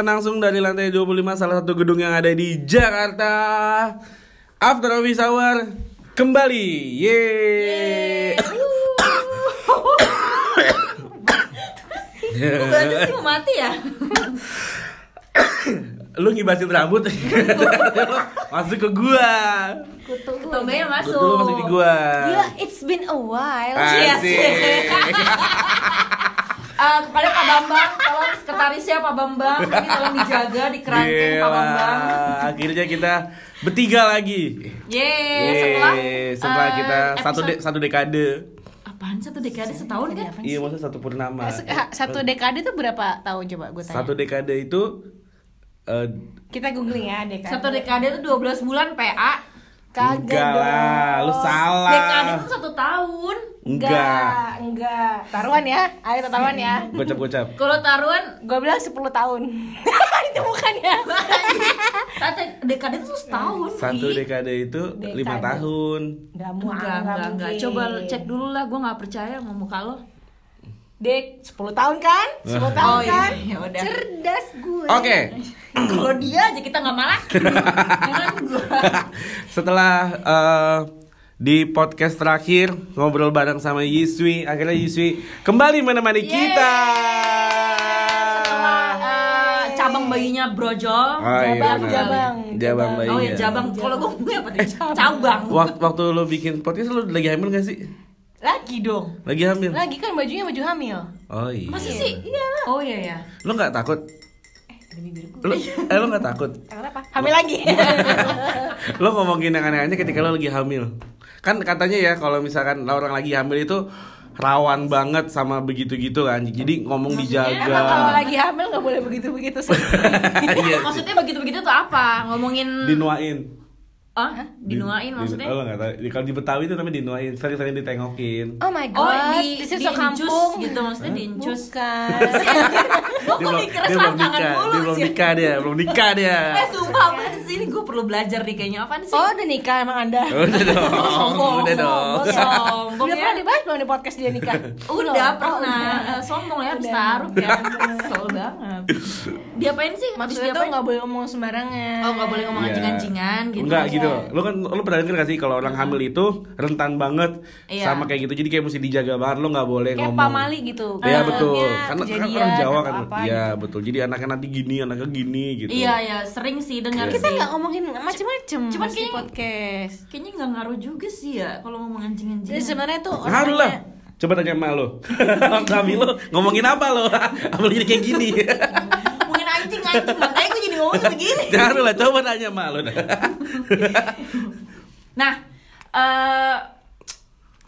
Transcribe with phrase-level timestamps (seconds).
[0.00, 3.36] Disiarkan langsung dari lantai 25 salah satu gedung yang ada di Jakarta.
[4.56, 5.76] After Office Hour
[6.16, 6.68] kembali.
[7.04, 8.32] Yeay.
[12.40, 13.76] Kok berarti sih mau mati ya?
[16.16, 17.04] Lu ngibasin rambut.
[18.48, 19.36] masuk ke gua.
[20.08, 20.48] Kutu gue.
[20.48, 21.12] Tombenya masuk.
[21.12, 21.92] Betul masuk di gua.
[22.24, 23.76] Gila, it's been a while.
[23.76, 24.40] Asik.
[26.80, 31.98] Eh, kepada Pak Bambang, tolong sekretarisnya Pak Bambang, ini tolong dijaga, dikerangkeng Pak Bambang.
[32.48, 33.12] Akhirnya kita
[33.60, 34.42] bertiga lagi.
[34.88, 38.26] Yeay, setelah, Yeay, setelah eh, kita satu de episode- satu dekade.
[38.82, 40.32] Apaan satu dekade setahun kan?
[40.40, 41.42] Iya, maksudnya satu purnama.
[41.44, 43.96] Ha- Satu dekade tuh berapa tahun coba gue tanya?
[43.96, 44.80] Satu dekade itu
[45.84, 46.08] eh
[46.48, 47.52] Kita googling ya dekade.
[47.52, 49.44] Satu dekade itu 12 bulan PA.
[49.90, 51.92] Kagak lah, lu salah.
[51.92, 53.36] Dekade itu satu tahun.
[53.60, 54.56] Enggak.
[54.58, 55.20] enggak.
[55.28, 55.84] Taruhan ya.
[56.00, 56.74] Ayo taruhan ya.
[56.90, 57.46] Gocap-gocap.
[57.54, 59.40] Kalau taruhan Gue bilang 10 tahun.
[60.30, 60.94] itu bukan ya.
[62.16, 63.70] satu dekade itu setahun.
[63.76, 65.14] Satu dekade itu Dekade.
[65.14, 66.00] lima tahun.
[66.32, 67.50] Enggak Enggak, enggak, enggak.
[67.58, 69.96] Coba cek dulu lah, gue nggak percaya sama muka lo.
[70.96, 72.26] Dek, 10 tahun kan?
[72.44, 73.30] 10 tahun Oh, iya, kan?
[73.40, 73.82] ya udah.
[73.82, 74.86] Cerdas gue.
[74.86, 75.18] Oke.
[75.72, 77.20] Kalau dia aja kita nggak malah.
[79.50, 80.78] Setelah eh,
[81.40, 86.28] di podcast terakhir ngobrol bareng sama Yiswi, akhirnya Yiswi kembali menemani Yeay.
[86.28, 86.72] kita.
[88.36, 91.10] Setelah eh, cabang bayinya brojol.
[91.24, 92.34] Oh, iya, Jabang, jabang.
[92.60, 93.08] Jabang bayi.
[93.08, 93.66] Oh ya jabang.
[93.72, 94.68] Kalau gue apa tadi?
[94.76, 95.40] Cabang.
[95.48, 97.88] Waktu, waktu lu bikin podcast lu lagi hamil gak sih?
[98.44, 99.16] Lagi dong.
[99.24, 99.72] Lagi hamil.
[99.72, 100.98] Lagi kan bajunya baju hamil.
[101.32, 101.72] Oh iya.
[101.72, 102.20] Masa sih?
[102.20, 103.16] Iya Oh iya ya.
[103.48, 104.04] Lu nggak takut?
[105.00, 105.40] Bibir gue.
[105.48, 105.56] Lu,
[105.88, 106.52] eh lu nggak takut?
[106.68, 107.00] Kenapa?
[107.16, 107.64] Hamil lagi.
[109.00, 110.92] Lu ngomongin yang aneh-aneh ketika lu lagi hamil.
[111.40, 113.88] Kan katanya ya kalau misalkan orang lagi hamil itu
[114.40, 116.44] rawan banget sama begitu-gitu kan.
[116.44, 118.12] Jadi ngomong kalau dijaga.
[118.12, 119.76] lagi hamil nggak boleh begitu-begitu sih.
[120.60, 120.84] Iya.
[120.84, 122.28] Maksudnya begitu-begitu tuh apa?
[122.28, 123.48] Ngomongin Dinuain.
[124.12, 125.46] Ah, dinuain Di- maksudnya?
[125.46, 125.92] Oh, lu nggak tahu.
[125.96, 128.46] Di- Kalau di Betawi itu namanya dinuain, sering-sering ditengokin.
[128.58, 130.50] Oh my Oh, god, di, this is di so kampung.
[130.58, 131.70] gitu maksudnya di incus.
[131.70, 132.10] Bukan.
[133.30, 135.04] Gue Dia kok selangkangan nikah, mulu dia belum sih.
[135.06, 136.38] nikah dia, belum nikah dia.
[136.60, 139.12] Eh sumpah apaan sih ini gue perlu belajar nih kayaknya apaan sih?
[139.12, 140.22] oh, udah nikah emang Anda?
[140.26, 142.16] Udah dong, Sombong, udah dong.
[142.26, 143.20] sombong, Udah ya.
[143.20, 144.54] pernah dibahas belum di podcast dia nikah?
[144.98, 146.10] Udah pernah Oh.
[146.10, 146.96] Eh, sombong ya habis Udah.
[146.98, 148.82] taruh ya Kesel banget
[149.54, 150.10] Diapain sih?
[150.14, 150.70] Maksudnya tuh diapain?
[150.70, 152.00] nggak boleh ngomong sembarangan.
[152.00, 152.70] Oh nggak boleh ngomong Iya.
[152.72, 154.08] anjing-anjingan gitu Enggak Iya.
[154.22, 154.32] gitu.
[154.32, 156.24] Lu kan lu pernah denger gak sih kalau orang hamil itu
[156.54, 157.84] rentan banget Iya.
[157.84, 158.32] sama kayak gitu.
[158.34, 160.20] Jadi kayak mesti dijaga banget lu nggak boleh Kayak ngomong.
[160.20, 160.88] pamali gitu.
[160.98, 161.54] Iya Anaknya betul.
[161.60, 162.94] Karena kan orang Jawa kan.
[163.20, 163.60] Iya gitu.
[163.60, 163.80] betul.
[163.82, 165.70] Jadi anaknya nanti gini, anaknya gini gitu.
[165.70, 169.96] Iya ya sering sih dengar Kita sih nggak ngomongin macem-macem Cuman di kayaknya- podcast.
[170.06, 173.72] Kayaknya nggak ngaruh juga sih ya kalau ngomong Jadi anjing-anjingan sebenarnya tuh Ngaruh lah.
[173.72, 174.86] orangnya- Coba tanya emak lo.
[175.72, 177.08] Hamil lo ngomongin apa lo?
[177.72, 178.28] Jadi kayak gini.
[178.36, 182.78] Ngomongin anjing-anjing makanya gue jadi ngomong begini Jangan lah, coba tanya emak lo.
[185.12, 185.32] Nah
[185.90, 186.56] eh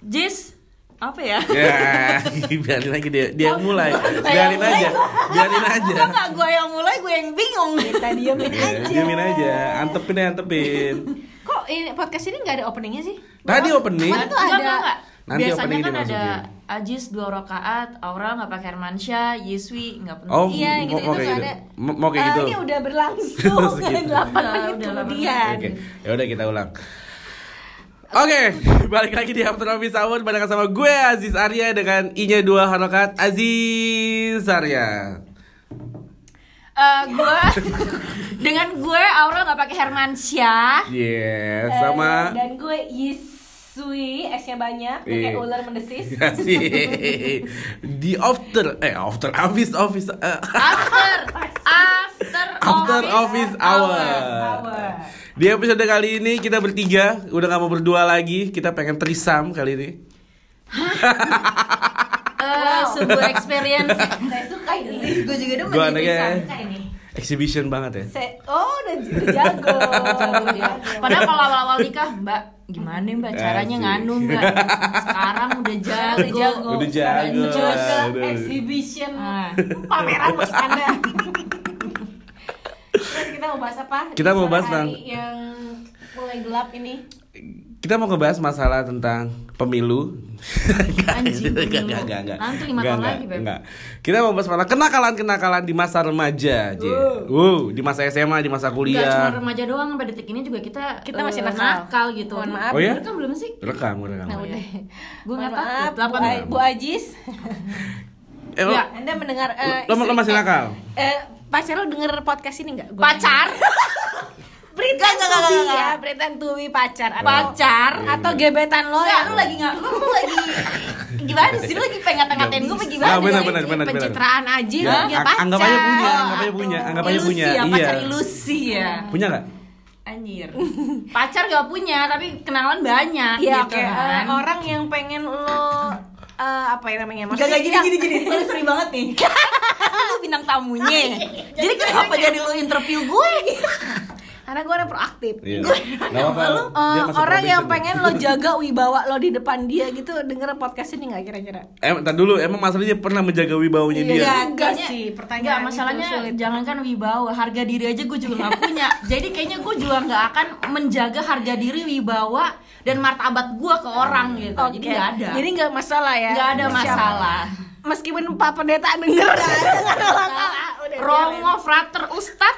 [0.02, 0.54] Jis
[0.96, 1.42] apa ya?
[1.50, 2.22] ya,
[2.56, 3.90] biarin aja dia, dia yang mulai.
[4.22, 4.88] Biarin aja.
[5.28, 5.92] Biarin aja.
[5.98, 8.86] Kok nggak gue yang mulai gue yang bingung Kita diemin Iya, aja.
[8.86, 9.52] Diamin aja,
[9.82, 10.94] antepin aja, antepin.
[11.42, 13.16] Kok ini podcast ini nggak ada openingnya sih?
[13.42, 14.14] Tadi opening.
[14.14, 14.98] Kemarin tuh Enggak, ada- enggak, enggak.
[15.22, 16.24] Nanti Biasanya kan ada.
[16.66, 20.34] Ajis dua rakaat, Aura nggak pakai Hermansyah, Yeswi nggak penting.
[20.34, 21.38] Oh, Iya, gitu mau itu kayak gitu.
[21.38, 21.52] ada.
[21.76, 22.42] Mau- mau kayak Eh, gitu.
[22.42, 24.08] Ini udah berlangsung Segitu.
[24.08, 25.52] 8 Udah, menit kemudian.
[25.54, 25.68] Oke,
[26.00, 26.68] ya udah kita ulang.
[28.12, 28.40] Oke,
[28.92, 33.14] balik lagi di After Office Hour barengan sama gue Aziz Arya dengan I-nya dua harokat
[33.16, 35.20] Aziz Arya.
[36.72, 37.38] Eh, gue
[38.44, 40.88] dengan gue Aura nggak pakai Hermansyah.
[40.88, 42.78] Yes, Eh, sama dan gue
[43.72, 45.40] Yisui S-nya banyak kayak Iya.
[45.40, 46.12] ular mendesis.
[46.12, 46.60] Kasih
[47.80, 51.08] di after eh after office office eh, After
[51.64, 53.96] after after office hour.
[53.96, 54.88] Power.
[55.32, 59.72] Di episode kali ini kita bertiga udah gak mau berdua lagi kita pengen trisam kali
[59.72, 59.88] ini.
[62.42, 63.94] Eh, sebuah experience.
[63.94, 65.22] Saya suka ini.
[65.22, 66.42] gue juga dong Gue anaknya.
[66.42, 66.81] Suka ini.
[67.12, 68.04] Exhibition banget ya.
[68.10, 69.68] Se- oh, udah udah jago.
[70.22, 70.68] Jago.
[70.98, 74.42] Padahal kalau awal-awal nikah, Mbak, gimana Mbak caranya nganu Mbak?
[74.98, 76.16] Sekarang udah jago.
[76.16, 76.68] Udah jago.
[76.72, 77.28] Udah jago.
[77.28, 77.72] Menuju ke
[78.08, 78.24] Udah.
[78.28, 79.50] exhibition Ah.
[79.86, 80.86] pameran maksud Anda.
[82.92, 83.98] Terus kita mau bahas apa?
[84.12, 85.36] Kita Di mau bahas hari tentang- yang
[86.14, 86.94] mulai gelap ini.
[87.82, 89.26] Kita mau ngebahas masalah tentang
[89.56, 90.20] pemilu.
[90.92, 91.80] Enggak, Anjing, enggak, pemilu.
[91.80, 92.38] enggak, enggak, enggak.
[92.38, 93.38] Nanti lima Enggak, tahun enggak, lagi, Beb.
[93.40, 93.60] enggak.
[94.00, 96.84] Kita mau bahas masalah kenakalan-kenakalan di masa remaja, J.
[97.24, 99.30] Wow, di masa SMA, di masa Enggak cuma kuliah.
[99.32, 102.06] remaja doang, sampai detik ini juga kita Kita eh, masih nakal.
[102.12, 102.34] gitu.
[102.34, 102.72] Mohon maaf.
[102.72, 102.92] Oh ya?
[102.96, 103.50] Kan belum sih?
[103.58, 104.26] Rekam, rekam.
[104.26, 104.62] Nah, udah.
[105.22, 106.20] Gue nggak Mohon maaf, takut.
[106.44, 107.04] Bu, Bu Ajis.
[108.52, 108.84] Eh, Ya.
[108.92, 110.64] Anda mendengar eh, lo, lo istri- masih eh, nakal?
[110.92, 111.16] Eh,
[111.48, 112.92] pacar lo denger podcast ini nggak?
[112.92, 113.48] Gua Pacar?
[114.72, 117.92] Pretend Nggak, to nggak, be ya, pretend to be pacar atau, Pacar?
[117.94, 118.38] Iya, atau iya.
[118.42, 119.18] gebetan lo ya?
[119.22, 119.74] lu lagi nggak?
[119.76, 120.34] Lu, lu lagi
[121.22, 121.72] gimana sih?
[121.72, 123.10] Lu lagi pengen ngatain gue gimana?
[123.10, 123.88] Ah, benar, Ini benar, benar, benar.
[123.92, 125.36] Pencitraan aja Ya, ang- pacar.
[125.38, 127.44] anggap aja punya, anggap aja punya, anggap aja ilusi punya.
[127.44, 127.64] ya, Iya.
[127.68, 128.90] pacar ilusi ya.
[129.06, 129.44] Punya nggak?
[130.02, 130.48] Anjir.
[131.08, 133.78] Pacar gak punya, tapi kenalan banyak Iya, gitu oke.
[133.78, 134.18] kan.
[134.18, 135.46] Eh, orang yang pengen lo
[136.34, 137.24] eh, apa ya namanya?
[137.30, 139.06] Gak, gak gini, yang- gini, gini, Sorry, sorry banget nih
[140.08, 140.98] Lu bintang tamunya
[141.60, 143.32] Jadi kenapa jadi lu interview gue?
[144.42, 145.34] Karena gue orang proaktif.
[145.40, 145.60] Iya.
[145.60, 146.42] Gue- Nggak apa-apa.
[146.42, 150.92] Eh, Dia orang yang pengen lo jaga wibawa lo di depan dia gitu denger podcast
[150.92, 151.62] ini nggak kira-kira?
[151.78, 154.14] Eh, entar dulu, emang masalahnya pernah menjaga wibawanya dia?
[154.18, 154.34] Iya.
[154.44, 156.34] Enggak kayaknya- sih, pertanyaan Enggak, masalahnya sulit.
[156.34, 158.88] jangankan wibawa, harga diri aja gue juga gak punya.
[159.12, 162.50] Jadi kayaknya gue juga nggak akan menjaga harga diri wibawa
[162.82, 164.58] dan martabat gue ke orang gitu.
[164.72, 164.90] Jadi Oke.
[164.90, 165.28] nggak ada.
[165.32, 166.30] Jadi nggak masalah ya.
[166.32, 167.40] nggak ada masalah.
[167.82, 170.70] Meskipun Pak Pendeta denger nggak ada masalah.
[170.82, 172.56] Udah, Romo, frater, ustad,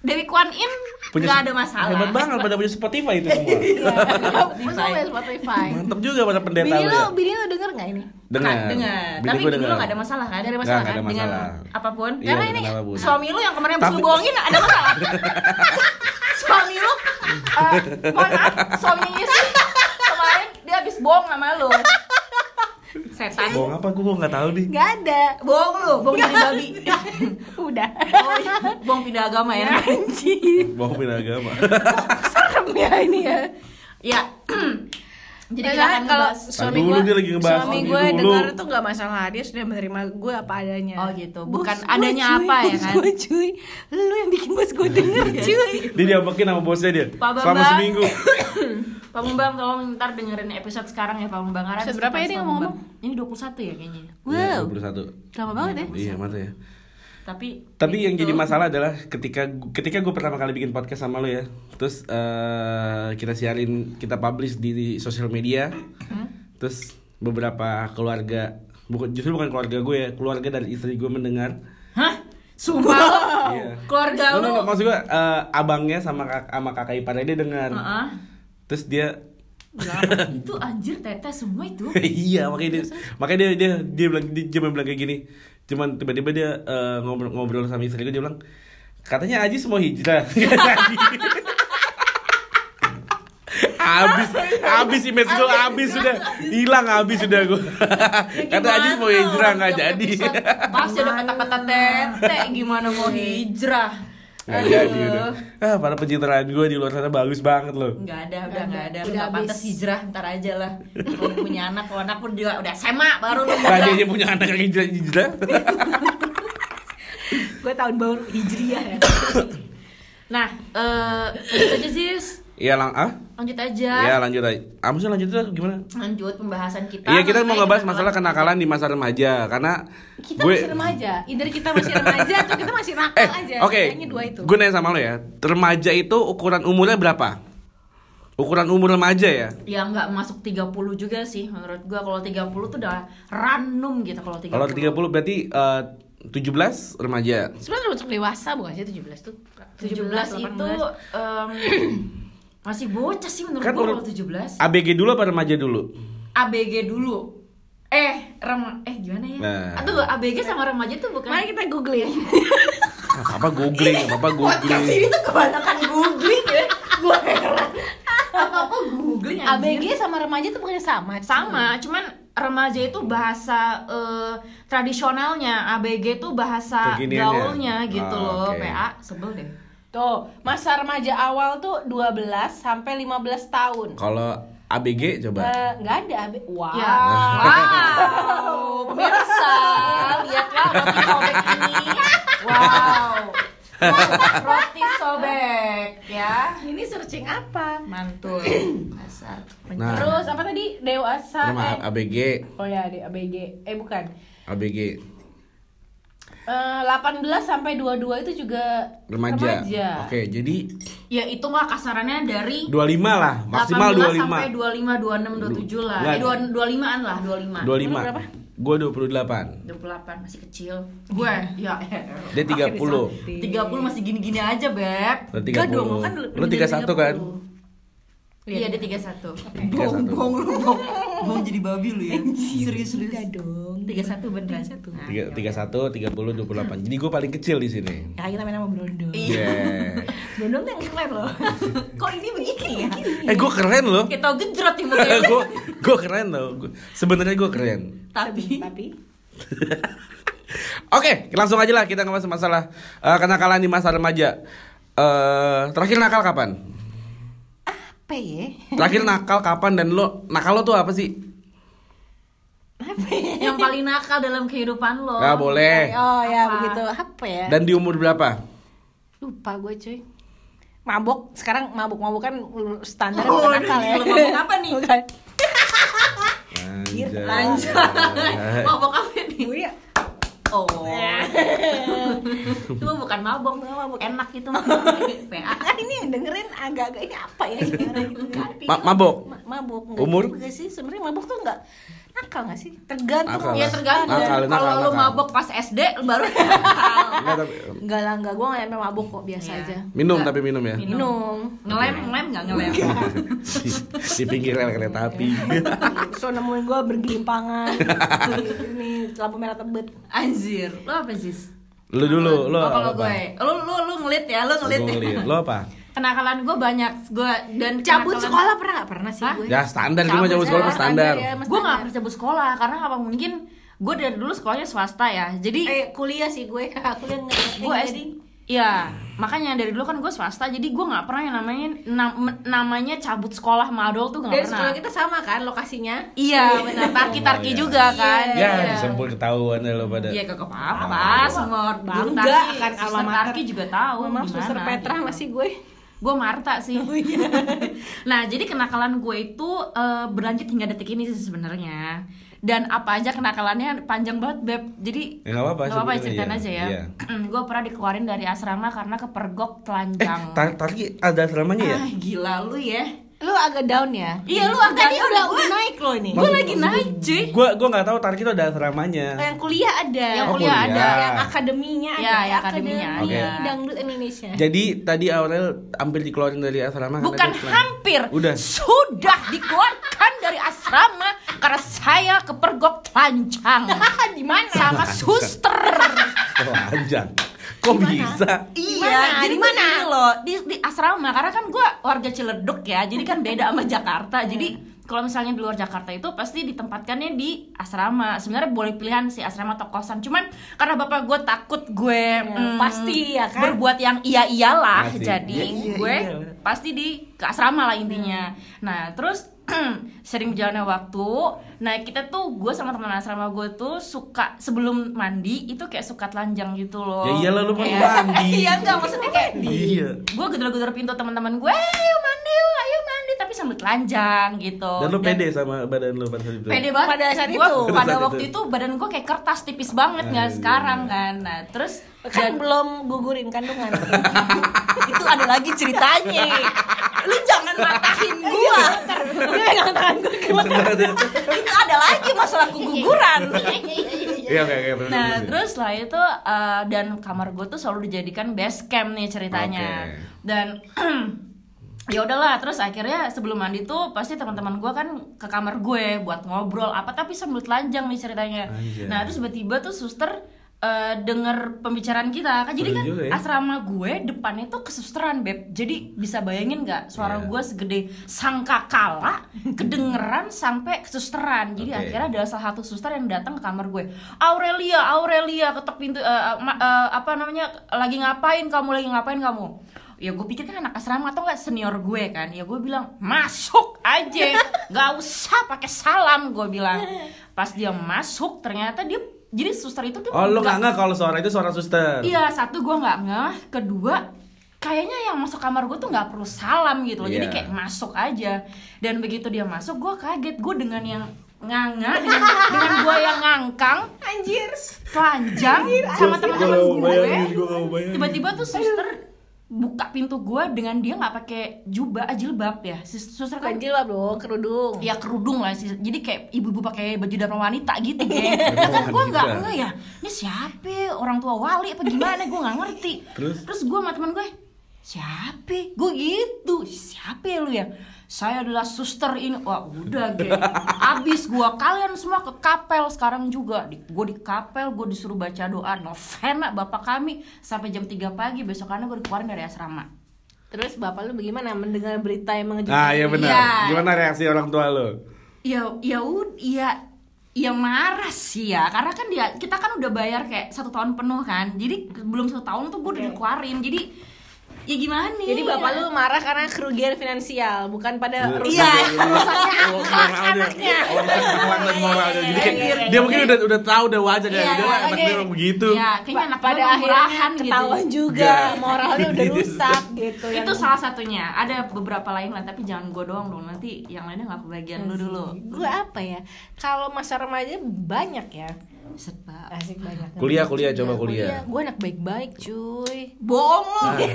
[0.00, 0.72] Dewi Kwan In
[1.14, 1.88] nggak ada masalah.
[1.88, 3.46] Hebat banget pada punya Spotify itu semua.
[3.46, 3.76] biarin.
[4.58, 4.88] Spotify.
[4.90, 5.66] Punya Spotify.
[5.70, 7.04] Mantep juga pada pendeta Bini lu lo, ya.
[7.10, 8.02] bini lo denger nggak ini?
[8.26, 8.50] Dengar.
[8.50, 9.04] Nah, dengar.
[9.14, 9.76] Bini Tapi dulu dengar.
[9.76, 10.40] nggak ada masalah kan?
[10.40, 10.94] Nggak ada masalah ada kan?
[10.96, 11.46] Dengan masalah.
[11.70, 12.12] apa pun.
[12.18, 12.96] Iya, Karena dengan ini apa pun.
[12.98, 14.92] Suami lu yang kemarin habis Tapi- lu bohongin ada masalah?
[16.40, 16.92] suami lu
[17.54, 19.46] eh, mohon maaf, suaminya Yesus
[19.96, 21.70] kemarin dia habis bohong sama lu.
[23.10, 23.50] Setan.
[23.54, 23.88] Bohong apa?
[23.90, 24.66] Gue nggak tahu nih.
[24.70, 25.22] Nggak ada.
[25.42, 26.66] Bohong lu, bohong jadi babi.
[27.70, 27.90] Udah.
[27.94, 28.54] Oh, iya.
[28.86, 29.68] bohong pindah agama ya.
[29.82, 30.66] Anjir.
[30.74, 31.50] Bohong pindah agama.
[32.30, 33.38] Serem ya ini ya.
[34.02, 34.20] Ya.
[35.54, 38.18] Jadi kita Karena akan kalau ngebahas suami gue dia lagi ngebahas suami gue dulu.
[38.18, 41.90] dengar itu nggak masalah dia sudah menerima gue apa adanya Oh gitu, bukan Bos gue,
[41.90, 42.92] adanya cuy, apa ya kan?
[42.92, 43.48] gue, cuy
[43.88, 47.06] lu yang bikin bos gue denger cuy Dia diapakin sama bosnya dia.
[47.08, 47.70] Pak Selama Bambang.
[47.70, 48.02] seminggu.
[49.14, 52.44] Pak Bambang tolong ntar dengerin episode sekarang ya Pak Bambang Karena berapa ya dia sama
[52.50, 52.74] ngomong-ngomong?
[52.98, 53.30] Ini 21
[53.60, 54.02] ya kayaknya.
[54.26, 55.38] Iya, wow 21.
[55.38, 56.50] lama banget ya Iya, mantap ya.
[57.24, 61.18] Tapi Tapi yang itu- jadi masalah adalah ketika ketika gue pertama kali bikin podcast sama
[61.18, 65.72] lo ya, terus eh, kita siarin, kita publish di, di sosial media,
[66.54, 71.64] terus beberapa keluarga, bukan justru bukan keluarga gue ya, keluarga dan istri gue mendengar.
[71.92, 72.20] Hah?
[72.54, 73.08] Sumpah lo?
[73.50, 73.66] Iya.
[73.84, 74.60] Keluarga No, no, no, lu?
[74.68, 77.70] maksud gue eh, abangnya sama kak, sama kakak iparnya dia dengar.
[77.72, 78.06] Heeh.
[78.64, 79.06] Terus dia
[80.30, 81.90] itu anjir tete semua itu.
[82.30, 82.84] iya makanya dia
[83.18, 85.16] makanya dia dia dia bilang dia cuma bilang kayak gini
[85.64, 88.40] cuman tiba-tiba dia eh, ngobrol ngobrol sama istri gue dia bilang
[89.04, 90.24] katanya Aji mau hijrah
[93.84, 94.30] Abis,
[94.64, 97.62] abis image gue abis sudah hilang abis sudah gue.
[98.48, 100.08] Kata Aji mau hijrah nggak jadi.
[100.72, 104.13] Pasti ada kata-kata tete gimana mau hijrah.
[104.44, 105.24] Nggak jadi udah.
[105.58, 107.96] Ah, para pencitraan gue di luar sana bagus banget loh.
[107.96, 109.34] Nggak ada, udah nggak ada, Udah habis.
[109.40, 110.70] pantas hijrah, ntar aja lah.
[110.92, 113.90] Kalau punya anak, kalau anak pun juga udah SMA baru lu Tadi hijrah.
[113.90, 115.28] aja punya anak yang hijrah hijrah.
[117.64, 118.96] gue tahun baru hijriah ya
[120.26, 123.10] Nah, eh lanjut aja sis, Iya lang ah?
[123.34, 123.92] lanjut aja.
[123.98, 124.60] Iya lanjut aja.
[124.78, 125.76] Ah, maksudnya lanjut aja gimana?
[125.90, 127.10] Lanjut pembahasan kita.
[127.10, 129.90] Iya kita mau ngebahas masalah kenakalan di masa remaja karena
[130.22, 133.74] kita gue masih remaja either kita masih remaja atau kita masih nakal eh aja oke
[133.76, 137.28] kayaknya dua itu gue nanya sama lo ya remaja itu ukuran umurnya berapa
[138.34, 142.78] ukuran umur remaja ya Ya nggak masuk 30 juga sih menurut gua kalau 30 tuh
[142.80, 144.50] udah random gitu kalau 30.
[144.50, 145.82] kalau 30 berarti eh,
[146.24, 149.34] 17 remaja sebenarnya masuk dewasa bukan sih 17 tuh
[149.76, 150.68] 17 itu
[151.12, 151.50] em,
[152.64, 154.56] masih bocah sih menurut Kan gua menurut- kalau 17.
[154.58, 155.82] ABG dulu apa remaja dulu
[156.34, 157.16] ABG dulu.
[157.86, 159.38] Eh, rem eh gimana ya?
[159.38, 159.70] Nah.
[159.78, 162.10] Atau ABG sama remaja tuh bukan mari kita googling
[163.30, 166.64] apa googling apa Podcast ini googling tuh kebanyakan googling ya.
[166.98, 167.68] Gua heran.
[168.34, 169.78] Apa-apa googling anjir.
[169.78, 172.02] ABG sama remaja tuh bukannya sama sama cuman
[172.34, 174.34] remaja itu bahasa eh,
[174.66, 178.58] tradisionalnya ABG itu bahasa gaulnya gitu Ah, loh oke.
[178.58, 179.46] PA sebel deh
[179.94, 182.18] Tuh, masa remaja awal tuh 12
[182.50, 183.14] sampai 15
[183.48, 183.88] tahun.
[183.94, 184.34] kalau
[184.66, 186.34] ABG coba Eh, nggak ada AB.
[186.48, 186.74] Wow.
[186.74, 186.94] ya
[187.38, 188.58] wow
[188.90, 189.54] pemirsa
[190.24, 191.86] lihatlah roti sobek ini
[192.42, 193.14] wow
[194.48, 197.78] roti sobek ya Ini searching apa?
[197.84, 198.42] mantul
[199.70, 199.96] Nah.
[199.96, 200.76] Terus apa tadi?
[200.78, 201.48] Dewasa.
[201.48, 202.16] Eh, ABG
[202.54, 203.64] Oh ya, di ABG.
[203.64, 204.04] Eh bukan.
[204.44, 205.00] ABG
[206.44, 210.04] Eh, 18 sampai 22 itu juga remaja remaja.
[210.04, 210.56] oke jadi
[211.08, 216.00] ya itu mah kasarannya dari 25 lah maksimal 18 25 sampai 25, 26, 27 lah.
[216.04, 217.64] Eh, 25-an lah, 25.
[217.64, 218.22] 25 berapa?
[218.54, 220.76] gue 28 28 masih kecil.
[221.10, 221.74] Gue ya.
[222.36, 223.50] dia 30 Oke, 30
[223.82, 225.18] masih gini-gini aja, Beb.
[225.34, 227.14] Lo 30 Enggak dong, kan Lo lebih dari 31 kan?
[228.44, 229.30] Iya dia 31 Tiga satu.
[230.12, 230.80] Bong lu bong
[231.24, 233.63] Bong jadi babi lu ya Serius serius Udah dong.
[233.84, 236.80] 31 beneran satu Tiga tiga satu tiga puluh dua puluh delapan.
[236.80, 237.96] Jadi gue paling kecil di sini.
[238.18, 239.08] Ya kita main sama Brondo.
[239.12, 239.44] Iya.
[239.54, 239.92] Yeah.
[240.40, 241.30] Brondo tuh yang keren loh.
[242.00, 242.88] Kok ini begini ya?
[243.28, 244.04] Eh gue keren loh.
[244.08, 245.42] Kita gejrot nih mukanya gue
[245.84, 246.46] gue keren loh.
[246.96, 247.80] Sebenarnya gue keren.
[248.10, 248.84] Tapi Tapi
[250.94, 252.62] Oke, langsung aja lah kita ngebahas masalah
[253.02, 254.40] eh, kenakalan di masa remaja.
[254.94, 256.74] Eh terakhir nakal kapan?
[258.04, 258.46] apa ya?
[258.76, 261.33] Terakhir nakal kapan dan lo nakal lo tuh apa sih?
[262.86, 263.34] Apa ya?
[263.46, 265.90] yang paling nakal dalam kehidupan lo Gak boleh.
[265.92, 266.52] Oh ya Apa?
[266.54, 266.82] begitu.
[266.86, 267.44] Apa ya?
[267.48, 268.44] Dan di umur berapa?
[269.18, 269.98] Lupa gue cuy.
[270.82, 272.34] Mabok sekarang mabuk-mabuk kan
[272.82, 273.94] standar Oh, bukan nakal ya.
[273.94, 274.70] lu mabuk apa nih?
[274.74, 275.00] Bukan.
[276.54, 277.24] Anjay.
[277.24, 277.74] Lanjut
[278.62, 279.44] Mabok apa nih?
[279.48, 279.72] Gue ya.
[280.46, 280.68] Oh
[282.68, 283.98] Itu bukan mabok mabok.
[283.98, 284.46] Enak itu
[285.32, 287.90] PA Kan ini yang dengerin agak-agak ini apa ya gitu
[288.30, 288.48] kan.
[288.62, 289.14] Ma- mabok?
[289.26, 290.24] Ma- mabok enggak Umur?
[290.30, 291.58] juga sih sebenarnya mabok tuh enggak
[292.14, 292.72] nakal enggak sih?
[292.84, 293.42] Tergantung.
[293.42, 293.58] Nakal.
[293.58, 296.54] Ya tergantung Nakal, nakal, Kalau lu mabok pas SD baru nakal
[297.14, 299.60] Enggak, tapi- Enggak lah, enggak gua enggak mabok kok, biasa Iya.
[299.60, 299.76] aja.
[299.92, 300.28] minum Enggak.
[300.30, 300.76] tapi minum ya.
[300.76, 301.38] Minum.
[301.62, 302.72] Ngelem, ngelem gak ngelem?
[302.72, 302.82] di,
[304.16, 305.26] di pinggir rel kereta api.
[306.20, 307.74] so nemuin gua bergelimpangan.
[308.72, 309.90] ini lampu merah tebet.
[310.08, 311.34] Anjir, lo apa sih?
[311.90, 314.80] Lu dulu, lo oh, kalau gue, lu lu lu ngelit ya, lu ngelit.
[314.80, 314.94] Gua ya.
[314.94, 315.24] ngeliat.
[315.24, 315.58] Lo apa?
[315.94, 319.34] Kenakalan gue banyak, gue dan Cabut kenakalan- sekolah pernah nggak pernah sih Hah?
[319.36, 319.46] gue?
[319.46, 321.14] Ya standar cuma Cabut sekolah sekolah, standar.
[321.16, 321.78] ya, mas gue nggak standar.
[321.80, 323.32] pernah cabut sekolah karena apa mungkin
[323.76, 328.04] gue dari dulu sekolahnya swasta ya jadi Eh kuliah sih gue, kuliah nggak gue jadi.
[328.44, 332.98] Iya, makanya dari dulu kan gue swasta, jadi gue nggak pernah yang namanya nam- namanya
[332.98, 334.52] cabut sekolah madol tuh nggak pernah.
[334.52, 335.96] sekolah kita sama kan lokasinya?
[336.12, 336.92] Iya, benar.
[336.92, 337.56] Tarki-tarki Oh, iya.
[337.56, 338.26] juga kan.
[338.30, 338.50] Iya.
[338.52, 340.12] Ya, disempul ketahuan ya lo pada.
[340.12, 341.24] Iya, kagak apa-apa.
[341.26, 343.98] Semua guru Bangga tarki, suster alma tarki juga tahu.
[344.04, 345.06] Mama di suster Petra gitu.
[345.06, 345.48] masih gue.
[346.04, 346.76] Gue Marta sih.
[348.10, 352.04] nah, jadi kenakalan gue itu eh, berlanjut hingga detik ini sih sebenarnya.
[352.38, 354.62] Dan apa aja kenakalannya panjang banget, Beb.
[354.78, 356.36] Jadi Ya, nggak apa-apa, nggak apa-apa sebutin ceritain aja.
[356.36, 356.66] aja ya.
[356.68, 356.82] Iya.
[357.32, 360.20] gue pernah dikeluarin dari asrama karena kepergok Eh, telanjang.
[360.30, 361.78] tar Tarki ada selamanya ya?
[361.78, 362.84] Ah, gila lu ya.
[363.16, 364.18] Lu agak down ya?
[364.22, 365.06] Iya, lu agak Tadi down.
[365.06, 366.10] udah Gua- udah naik lo ini.
[366.12, 367.22] Gue lagi naik, cuy.
[367.30, 369.06] Gua gua nggak tahu Tarki itu ada asramanya.
[369.16, 370.08] Yang kuliah ada.
[370.12, 370.86] Yang Oh, kuliah ada.
[370.98, 372.02] Yang akademinya ada.
[372.02, 373.42] Ya, ya, akademinya Akademi ada.
[373.42, 374.30] Dangdut Indonesia.
[374.34, 378.34] Jadi tadi Aurel hampir dikeluarin dari asrama karena Bukan hampir, Udah.
[378.34, 383.68] sudah dikeluarkan dari asrama karena saya kepergok telanjang
[384.14, 384.46] Di mana?
[384.48, 385.54] sama suster.
[386.38, 387.08] Telanjang.
[387.64, 388.30] Kok bisa?
[388.52, 389.64] Iya, Di jadi mana?
[389.84, 394.18] loh di, di asrama karena kan gue warga Ciledug ya, jadi kan beda sama Jakarta.
[394.24, 394.48] Jadi
[394.84, 398.20] kalau misalnya di luar Jakarta itu pasti ditempatkannya di asrama.
[398.20, 400.04] Sebenarnya boleh pilihan sih asrama atau kosan.
[400.04, 403.48] Cuman karena bapak gue takut gue mm, pasti ya kan?
[403.48, 406.16] berbuat yang iya iyalah, jadi Iya, iya, gue iya.
[406.44, 408.36] pasti di ke asrama lah intinya.
[408.60, 409.32] Nah terus
[410.02, 411.08] sering berjalannya waktu,
[411.58, 416.06] nah kita tuh gue sama teman asrama gue tuh suka sebelum mandi itu kayak suka
[416.06, 417.04] telanjang gitu loh.
[417.06, 418.24] Ya iyalah lu mau Kayak- mandi.
[418.40, 419.88] Iya enggak maksudnya kayak Iya.
[420.02, 424.74] gue gedor-gedor pintu teman-teman gue, ayo mandi, yuk, ayo mandi, tapi sambil telanjang gitu.
[424.80, 426.48] Dan lu pede sama badan lu pada saat itu.
[426.48, 426.88] Pede banget.
[426.90, 427.60] Pada saat Gua itu.
[427.62, 428.30] pada Pada saat waktu itu.
[428.34, 430.36] itu badan gue kayak kertas tipis banget nggak Anjir.
[430.36, 431.14] sekarang kan.
[431.18, 433.72] Nah terus Kan belum gugurin kandungan.
[434.88, 436.26] itu ada lagi ceritanya.
[437.04, 438.62] Lu jangan matahin gua.
[438.88, 443.20] Tangan itu ada lagi masalah keguguran.
[444.24, 444.42] Iya
[444.88, 449.08] Nah terus, terus setelah itu eh, dan kamar gue tuh selalu dijadikan base camp nih
[449.12, 450.00] ceritanya Oke.
[450.24, 450.46] dan
[451.92, 454.88] ya udahlah terus akhirnya sebelum mandi tuh pasti teman-teman gue kan
[455.20, 458.88] ke kamar gue buat ngobrol apa tapi sambil telanjang nih ceritanya Anjay.
[458.88, 460.24] nah terus tiba-tiba tuh suster
[460.64, 462.48] eh, denger pembicaraan kita.
[462.48, 463.12] Kan jadi kan ya.
[463.12, 465.52] asrama gue depannya tuh kesusteran beb.
[465.52, 467.28] Jadi bisa bayangin nggak suara Iya.
[467.28, 467.78] gue segede
[468.08, 471.52] sangkakala kedengeran sampai kesusteran.
[471.52, 471.80] Jadi Oke.
[471.84, 473.92] akhirnya ada salah satu suster yang datang ke kamar gue.
[474.18, 476.00] Aurelia Aurelia ketok pintu
[476.40, 479.46] ma- eh, apa namanya lagi ngapain kamu lagi ngapain kamu?
[479.94, 482.28] Ya gue pikir kan anak asrama atau nggak senior gue kan.
[482.28, 484.36] Ya gue bilang masuk aja.
[484.74, 486.82] Nggak usah pakai salam gue bilang.
[487.30, 488.98] Pas dia masuk ternyata dia
[489.34, 492.00] jadi suster itu tuh Oh lu nggak- nggak nggak kalau suara itu suara suster.
[492.00, 494.14] Iya, satu gue nggak ngeh, kedua
[494.56, 497.34] kayaknya yang masuk kamar gue tuh nggak perlu salam gitu loh, jadi Iya.
[497.34, 498.46] kayak masuk aja.
[498.78, 501.04] Dan begitu dia masuk, gue kaget, gue dengan yang
[501.38, 504.48] nganga, dengan, dengan gue yang ngangkang, Anjir.
[504.88, 505.62] telanjang
[505.92, 506.94] sama teman-teman nggak gue.
[507.04, 507.92] nggak.
[507.92, 508.86] Tiba-tiba tuh suster
[509.44, 512.80] buka pintu gue dengan dia nggak pakai jubah, ah, jilbab ya.
[512.82, 513.54] Sus- Suster kan?
[513.54, 514.80] Jilbab dong, kerudung.
[514.80, 515.68] ya kerudung lah sih.
[515.70, 518.34] Jadi kayak ibu-ibu pakai baju dapur wanita gitu geng.
[518.34, 519.68] Ya kan gue nggak nggak ya
[520.00, 520.96] ini siapa?
[520.96, 522.24] Orang tua wali apa gimana?
[522.24, 522.92] Gue nggak ngerti.
[523.12, 523.36] Terus?
[523.44, 524.26] terus gue sama teman gue
[524.84, 525.72] siapa?
[525.72, 526.68] Gue gitu.
[526.68, 527.72] Siapa ya lu ya?
[528.04, 529.40] Saya adalah suster ini.
[529.40, 530.36] Wah udah geng
[530.92, 533.64] abis gue kalian semua ke kapel sekarang juga.
[533.64, 535.80] Di, gue di kapel gue disuruh baca doa.
[535.80, 537.24] Novena bapak kami.
[537.40, 539.88] Sampai jam 3 pagi besokannya gue dikeluarin dari asrama.
[540.52, 541.56] Terus bapak lu bagaimana?
[541.56, 542.76] Mendengar berita yang mengejutkan?
[542.76, 543.30] Ah iya benar.
[543.32, 543.48] Iya.
[543.72, 544.88] Gimana reaksi orang tua lo?
[545.44, 546.88] ya ya ud ya
[547.36, 548.68] ya marah sih ya.
[548.68, 551.56] Karena kan dia kita kan udah bayar kayak satu tahun penuh kan.
[551.56, 553.58] Jadi belum satu tahun tuh gue udah dikeluarin.
[553.64, 553.80] Jadi
[554.64, 558.70] ya gimana nih Jadi bapak lu marah karena kerugian finansial, bukan pada Iya.
[559.04, 560.30] rusaknya akhlak moralnya.
[560.30, 560.78] anaknya.
[560.82, 562.20] Akhlak dan moralnya.
[562.22, 564.36] Jadi kayak Iya, iya, dia mungkin udah udah tahu udah wajar ya.
[564.36, 565.68] Iya, Dia lah anak dia emang begitu.
[565.70, 570.26] ya kayaknya anak Pada akhirnya gitu ketahuan juga moralnya udah rusak gitu.
[570.30, 574.26] itu salah satunya ada beberapa lain lah tapi jangan gue doang dong nanti yang lainnya
[574.26, 576.20] nggak kebagian lu dulu Gue apa ya?
[576.54, 578.50] Kalau masa remaja banyak ya.
[578.90, 580.14] Sebab Asik banyak.
[580.14, 581.42] Kuliah, kuliah, coba kuliah.
[581.42, 583.16] Gue anak baik-baik, cuy.
[583.18, 584.06] bohong lu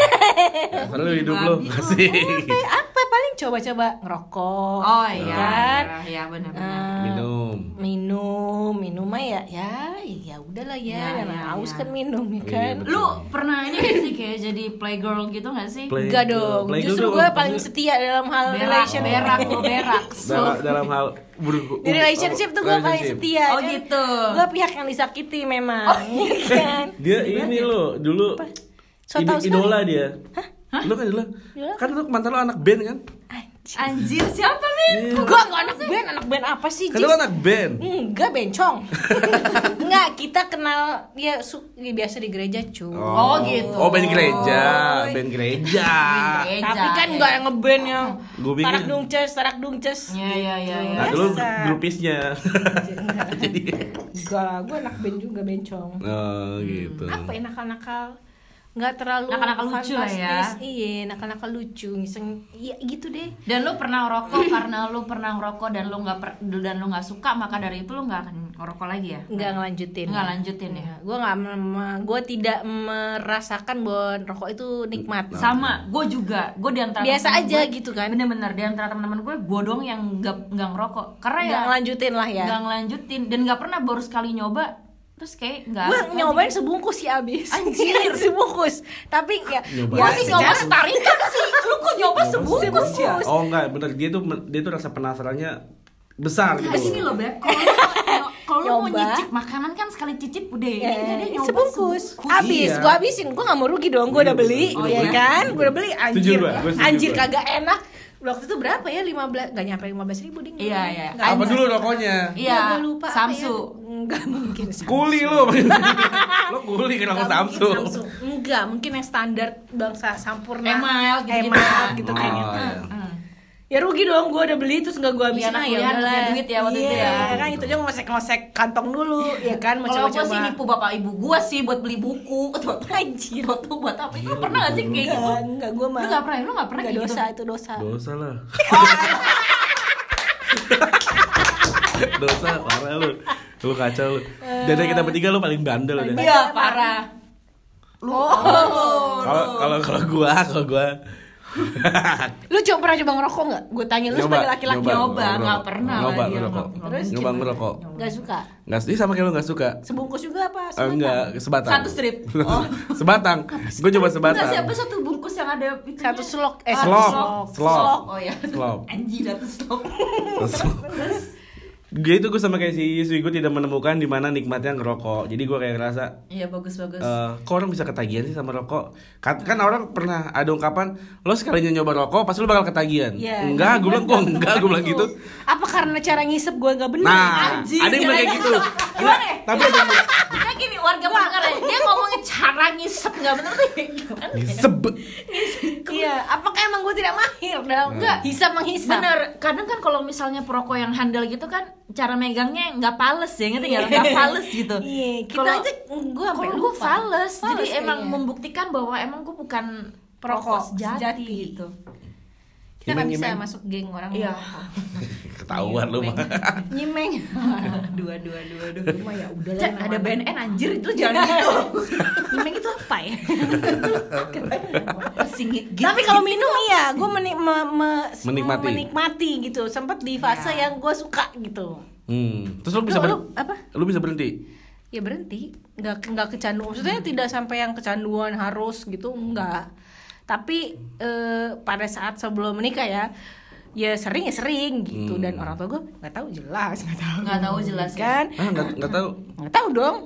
[0.71, 1.53] Dasar lu hidup lo.
[1.65, 2.11] Asik.
[2.47, 4.79] Apa, apa paling coba-coba ngerokok.
[4.81, 5.83] oh ya iya kan?
[6.05, 7.55] iya benar-benar Eh, Minum.
[7.75, 9.71] minum minum mah ya ya
[10.03, 11.77] ya udahlah ya, Ya, ya, ya, haus ya.
[11.77, 12.91] kan minum ya Iya, kan betul.
[12.93, 17.07] lu pernah ini sih kayak jadi playgirl gitu gak sih Play- enggak dong Playgirl justru
[17.09, 21.05] gue paling setia dalam hal berak relation berak lo berak dalam dalam hal
[21.39, 23.71] di relationship tuh gue paling setia Oh, kan.
[23.71, 24.05] gitu.
[24.33, 28.35] gue pihak yang disakiti memang ya kan Dia ini lo dulu
[29.03, 30.21] So id- idola dia.
[30.69, 31.25] Lu kan idola.
[31.75, 32.97] Kan lu mantan lu anak band kan?
[33.27, 33.48] Anjir.
[33.75, 35.21] Anjir siapa min Iya.
[35.21, 37.77] gue gak anak band anak band apa sih Kan anak band.
[37.77, 38.81] Enggak bencong
[39.81, 40.81] Enggak kita kenal
[41.13, 43.69] ya, su- ya biasa di gereja cuy Oh, gitu.
[43.71, 44.61] Oh, band gereja,
[45.03, 45.13] Oh.
[45.13, 45.91] band gereja.
[46.41, 47.13] Gereja, Tapi kan ya.
[47.13, 48.05] enggak yang ngeband yang
[48.37, 52.17] Gua pikir- tarak dungces, tarak dungces ya ya ya ya Nah, dulu grupisnya.
[53.41, 53.59] Jadi
[54.09, 57.03] Enggak lah, gue anak band juga bencong Oh, gitu.
[57.05, 58.07] Apa ya nakal-nakal
[58.79, 60.39] Nggak terlalu Nakal-nakal lucu lah ya.
[60.55, 63.27] Iya, nakal-nakal lucu Ngiseng, iya gitu deh.
[63.43, 67.03] Dan lu pernah ngerokok karena lu pernah ngerokok dan lu nggak per- dan lu nggak
[67.03, 69.21] suka maka dari itu lu nggak akan ngerokok lagi ya?
[69.27, 70.07] Nggak ngelanjutin.
[70.07, 70.93] Nggak lanjutin ya?
[70.99, 71.35] Gue nggak,
[72.03, 75.25] gue tidak merasakan bahwa rokok itu nikmat.
[75.33, 76.55] Sama gue juga.
[76.55, 78.07] Gue di antara Biasa aja gue- gitu kan.
[78.09, 81.07] bener-bener di antara teman-teman gue gue dong yang nggak nggak ngerokok.
[81.19, 82.43] Karena ya Nggak ngelanjutin lah ya?
[82.45, 83.21] nggak ngelanjutin.
[83.27, 84.63] Dan nggak pernah baru sekali nyoba
[85.19, 87.51] terus kayak nggak gue nyobain sebungkus sih abis.
[87.51, 87.91] Anjir.
[88.23, 88.81] sebungkus.
[89.05, 91.45] Tapi ya ya sih nyoba setarikan sih.
[91.61, 92.63] Lu kok nyoba sebungkus?
[92.63, 92.95] Sebungkus.
[92.97, 93.13] ya.
[93.27, 93.89] Oh enggak, bener.
[93.93, 95.51] Dia tuh dia tuh rasa penasarannya
[96.15, 96.67] besar gitu.
[96.67, 97.35] Nah, sini loh beb.
[98.41, 100.65] Kalau lu- mau nyicip makanan kan sekali cicip udah.
[100.65, 102.03] Ini Eh, enggak dia nyoba sebungkus.
[102.17, 102.71] abis.
[102.71, 102.79] Iya.
[102.79, 103.27] gue habisin.
[103.29, 104.09] Gue gak mau rugi dong.
[104.09, 104.65] Gue udah Iya, beli.
[104.71, 104.87] betul.
[104.89, 105.89] ya kan gue udah beli.
[105.93, 106.39] anjir.
[106.77, 107.79] Anjir kagak enak
[108.19, 111.07] waktu itu berapa ya 15 gak nyampe 15 ribu ding Iya, iya.
[111.15, 112.15] Nggak Apa dulu rokoknya?
[112.33, 113.47] Iya, gue lupa Samsu.
[113.47, 113.89] ya.
[113.89, 114.85] Enggak mungkin Samsu.
[114.85, 115.39] Kuli lu.
[116.49, 117.75] lo kuli Nggak mungkin Samsung.
[117.79, 118.07] Samsung.
[118.21, 120.67] Enggak, mungkin yang standar bangsa sampurna.
[120.69, 121.55] Emal gitu-gitu.
[121.55, 122.43] Emal gitu Oh, kayaknya.
[122.43, 122.69] iya.
[122.83, 123.08] Hmm.
[123.69, 125.93] Ya rugi dong, gue udah beli terus nggak gue habisin Iya, anak ah, ya kuliahan
[125.93, 126.09] udahlah.
[126.09, 127.37] punya duit ya waktu itu Iya, ya.
[127.37, 130.33] kan itu aja ngosek-ngosek kantong dulu, ya kan mau Kalau gue coba-coba.
[130.33, 134.17] sih nipu bapak ibu gua sih buat beli buku atau anjir atau buat apa?
[134.17, 135.21] Lu pernah gak sih kayak gitu?
[135.21, 136.01] Enggak, enggak gue mah.
[136.01, 137.05] Lu gak pernah, lu gak pernah kayak gitu?
[137.05, 137.73] dosa itu dosa.
[137.77, 138.35] Dosa lah.
[142.19, 143.11] Dosa parah lu.
[143.59, 144.19] Lu kacau lu.
[144.41, 146.15] Dari kita bertiga lu paling bandel udah.
[146.17, 147.05] Iya, parah.
[148.01, 148.33] Lu oh.
[149.21, 150.87] Kalau kalau kalau gua, kalau gua
[152.45, 153.63] Lu coba pernah coba ngerokok nggak?
[153.69, 154.85] Gue tanya lu sebagai laki-laki.
[154.85, 156.67] nyoba, nggak pernah Nyoba dia ngerokok.
[156.69, 157.09] ngerokok.
[157.09, 157.73] Nyoba ngerokok.
[157.97, 158.37] Nggak suka.
[158.63, 159.69] Enggak, ini sama kayak lu enggak suka.
[159.81, 160.61] Sebungkus juga apa?
[160.61, 160.93] Eh, Sebatang?
[160.93, 161.71] enggak, sebatang.
[161.73, 162.15] Satu strip.
[162.49, 162.63] Oh.
[162.93, 163.39] sebatang.
[163.75, 164.37] Gue coba sebatang.
[164.39, 165.97] Enggak siapa satu bungkus yang ada itu.
[165.97, 166.55] Satu slok.
[166.63, 167.49] Eh, slok.
[167.53, 168.01] Slok.
[168.05, 168.33] Oh ya.
[168.39, 168.79] Slok.
[168.93, 169.81] Anjir satu slok.
[171.91, 175.25] Gitu gue sama kayak si Yuswi gue tidak menemukan di mana nikmatnya ngerokok.
[175.25, 176.99] Jadi gue kayak ngerasa Iya bagus bagus.
[176.99, 178.93] eh kok orang bisa ketagihan sih sama rokok?
[179.17, 183.13] Kan, kan orang pernah ada ungkapan lo sekalinya nyoba rokok pasti lo bakal ketagihan.
[183.13, 183.41] Iya.
[183.43, 185.05] Enggak, gue bilang kok enggak, gue bilang gitu.
[185.51, 187.09] Apa karena cara ngisep gue nggak benar?
[187.09, 188.49] Nah, Anjing, ada yang bilang kayak gitu.
[188.49, 189.35] Gimana Enggak, ya?
[189.43, 193.89] tapi ada yang gini warga pendengar ya, dia ngomongin cara ngisep nggak bener tuh kayak
[193.95, 194.33] gimana?
[194.35, 194.53] ya?
[194.59, 194.83] "Seb."
[195.89, 198.17] Iya, apakah emang gue tidak mahir dalam Enggak.
[198.21, 198.91] hisap menghisap?
[198.93, 203.47] Bener, kadang kan kalau misalnya perokok yang handal gitu kan cara megangnya nggak pales ya,
[203.49, 203.83] ngerti nggak?
[203.89, 204.75] Nggak pales gitu.
[204.81, 209.65] Iya, kita aja gue sampai Kalau gue fales, jadi emang membuktikan bahwa emang gue bukan
[210.19, 211.23] perokok sejati, sejati.
[211.25, 211.67] gitu.
[212.79, 213.39] Kita nggak Nyimeng, bisa nyimeng.
[213.39, 214.31] masuk geng orang Iya.
[215.39, 216.15] Ketahuan lu mah.
[216.69, 217.11] nyimeng
[217.99, 218.85] dua dua dua dua.
[218.93, 221.51] cuma ya udah Cek, ada BNN anjir itu jangan gitu.
[222.33, 223.13] nyimeng itu apa ya
[225.29, 225.81] Singit gitu.
[225.81, 228.65] tapi kalau minum iya gue menik me- me- Menikmati.
[228.65, 230.65] menikmati gitu sempat di fase Ya.
[230.65, 232.57] yang gue suka gitu Hmm.
[232.59, 233.53] Terus lo bisa Lu- lu apa?
[233.71, 234.41] Lu bisa berhenti?
[234.89, 239.69] ya berhenti nggak nggak kecanduan maksudnya tidak sampai yang kecanduan harus gitu nggak
[240.29, 240.59] tapi
[240.97, 243.03] eh, pada saat sebelum menikah ya
[243.71, 245.23] ya sering ya sering gitu Hmm.
[245.23, 247.99] dan orang tua gue nggak tahu jelas nggak tahu Nggak tahu jelas ya.
[247.99, 249.97] kan ah nggak nggak tahu nggak tahu dong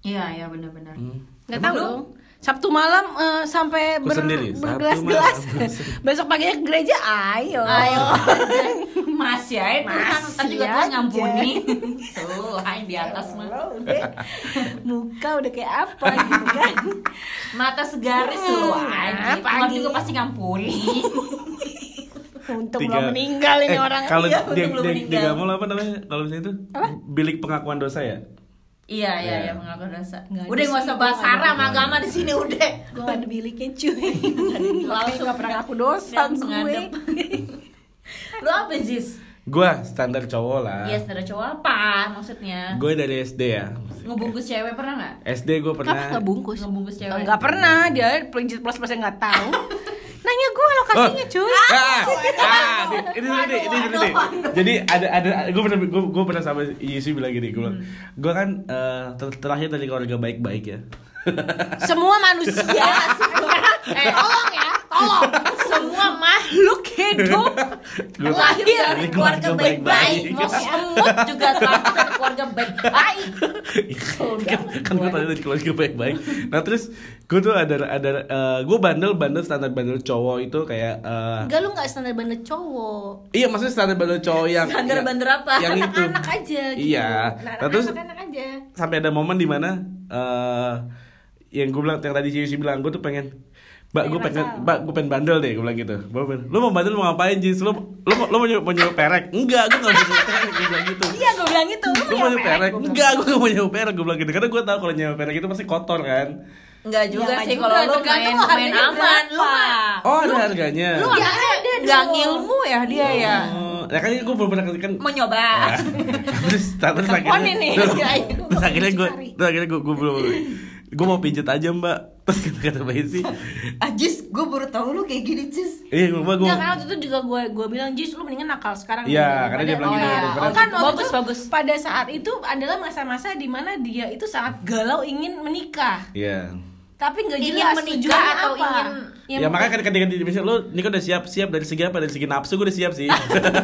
[0.00, 0.94] Iya, iya benar-benar.
[0.94, 1.26] Hmm.
[1.44, 2.00] nggak Emang tahu dong
[2.38, 5.38] Sabtu malam eh, sampai ber, sendiri, Sabtu bergelas-gelas.
[5.44, 5.70] malam.
[6.06, 6.96] besok paginya ke gereja
[7.34, 7.60] ayo.
[7.60, 8.02] Ayo.
[9.20, 10.86] Masih aja Tuhan Masih Ntar juga Tuhan aja.
[10.94, 11.50] ngampuni.
[12.14, 14.02] Tuh, hai di atas mah Allah, udah,
[14.82, 16.74] muka udah kayak apa gitu kan?
[17.52, 19.34] Mata segaris Hmm, lu aja.
[19.34, 19.74] Tuhan pagi.
[19.74, 20.70] juga pasti ngampuni.
[22.48, 24.02] Untung Tiga- belum meninggal ini Eh, orang.
[24.06, 25.10] kalau Iya, dia dia, meninggal.
[25.10, 26.52] dia Gamal apa namanya kalau misalnya itu
[27.04, 28.24] bilik pengakuan dosa ya
[28.88, 29.36] Iya, iya, Iya.
[29.42, 31.44] iya mengaku dosa Nggak ada Udah nggak usah bahas ada.
[31.44, 36.16] sama agama di sini udah gue ada biliknya cuy Langsung langsung gak pernah ngaku dosa
[36.18, 36.80] Langsung gue.
[38.42, 39.20] Lu apa Jis?
[39.44, 41.80] gua standar cowok lah Iya, saudara cowok apa
[42.12, 42.76] maksudnya?
[42.76, 43.72] gue dari SD ya
[44.04, 45.14] Ngebungkus cewek pernah nggak?
[45.36, 46.58] SD gue pernah nggak bungkus?
[46.58, 49.48] Ngebungkus cewek Nggak pernah dia plus plus nggak tahu.
[50.28, 51.30] Nanya gue lokasinya Oh.
[51.30, 51.52] cuy.
[51.72, 52.02] Ah,
[52.38, 53.28] ah, di- ini
[53.88, 54.10] ini.
[54.52, 57.80] Jadi ada ada gue pernah gue, gue pernah sama Yesus bilang gini, gue bilang,
[58.14, 60.78] gue kan eh, ter- terlahir dari keluarga baik-baik ya.
[61.82, 62.60] Semua manusia.
[63.88, 64.67] Eh, tolong ya,
[64.98, 65.22] tolong.
[65.60, 67.52] Semua makhluk hidup
[68.34, 70.20] lahir dari keluarga baik-baik.
[70.32, 73.18] Mau semut juga lahir dari keluarga baik-baik.
[74.40, 76.16] kan kan gue tadi dari keluarga baik-baik.
[76.50, 76.88] Nah terus
[77.24, 78.10] gue tuh ada ada
[78.62, 83.30] gue bandel bandel standar bandel cowok itu kayak eh, Enggak lu nggak standar bandel cowok.
[83.32, 85.52] iya maksudnya standar bandel cowok yang Standar yang- bandel apa?
[85.58, 86.00] Yang itu.
[86.00, 86.86] Anak-anak aja gitu.
[86.88, 87.10] Iya.
[87.38, 88.46] Nah, Nah, terus aja.
[88.72, 89.70] sampai ada momen di mana
[90.08, 90.74] eh
[91.50, 93.32] yang gue bilang yang tadi Cici bilang gue tuh pengen
[93.88, 94.60] Mbak, gue Pengen nakal.
[94.60, 95.96] Mbak, gue pengen bandel deh, gue bilang gitu.
[96.04, 97.58] Pengen, lu mau bandel mau ngapain, Jis?
[97.58, 99.32] Lu, lu, mau- lu mau nyewa, mau nyewa perek?
[99.32, 101.04] Enggak, gue gak mau nyewa perek, gue bilang gitu.
[101.16, 101.88] Iya gue bilang gitu.
[101.88, 102.72] Lu mau nyewa perek?
[102.76, 104.30] Enggak, gue gak mau nyewa perek, gue bilang gitu.
[104.30, 106.28] Karena gue tau kalau nyewa perek itu pasti kotor kan.
[106.78, 110.34] Enggak juga Ya, sih kalau lu main lo main harganya aman, lu mah Oh, ada
[110.38, 110.90] harganya.
[110.94, 112.12] lu Ya, ada nggak dong.
[112.12, 113.36] ngilmu ya dia ya.
[113.50, 115.44] Oh, ya kan gue belum pernah kan Mau nyoba.
[116.44, 117.70] terus terus akhirnya ini.
[117.74, 118.42] terus, Ya, itu.
[118.46, 120.16] terus akhirnya gue terus akhirnya gue gue belum
[120.88, 121.98] gue mau pijet aja mbak
[122.28, 123.20] terus kata kata mbak Isi.
[123.88, 125.80] Ajis, gue baru tahu lu kayak gini, Jis.
[125.88, 129.08] iya gue Enggak, karena waktu itu juga gue gue bilang Jis lu mendingan nakal sekarang
[129.08, 131.40] Iya, karena dia bilang gitu, Oh, daripada- Oh, kan waktu Bagus, itu bagus.
[131.48, 136.04] pada saat itu adalah masa-masa di mana dia itu sangat galau ingin menikah.
[136.12, 136.52] Iya
[136.98, 138.58] tapi nggak Ingin jelas menikah atau apa.
[138.58, 141.84] ingin- Ya, ya makanya ketika di misalnya lo ini kan udah siap siap dari segi
[141.84, 143.16] apa dari segi nafsu gue udah siap sih ya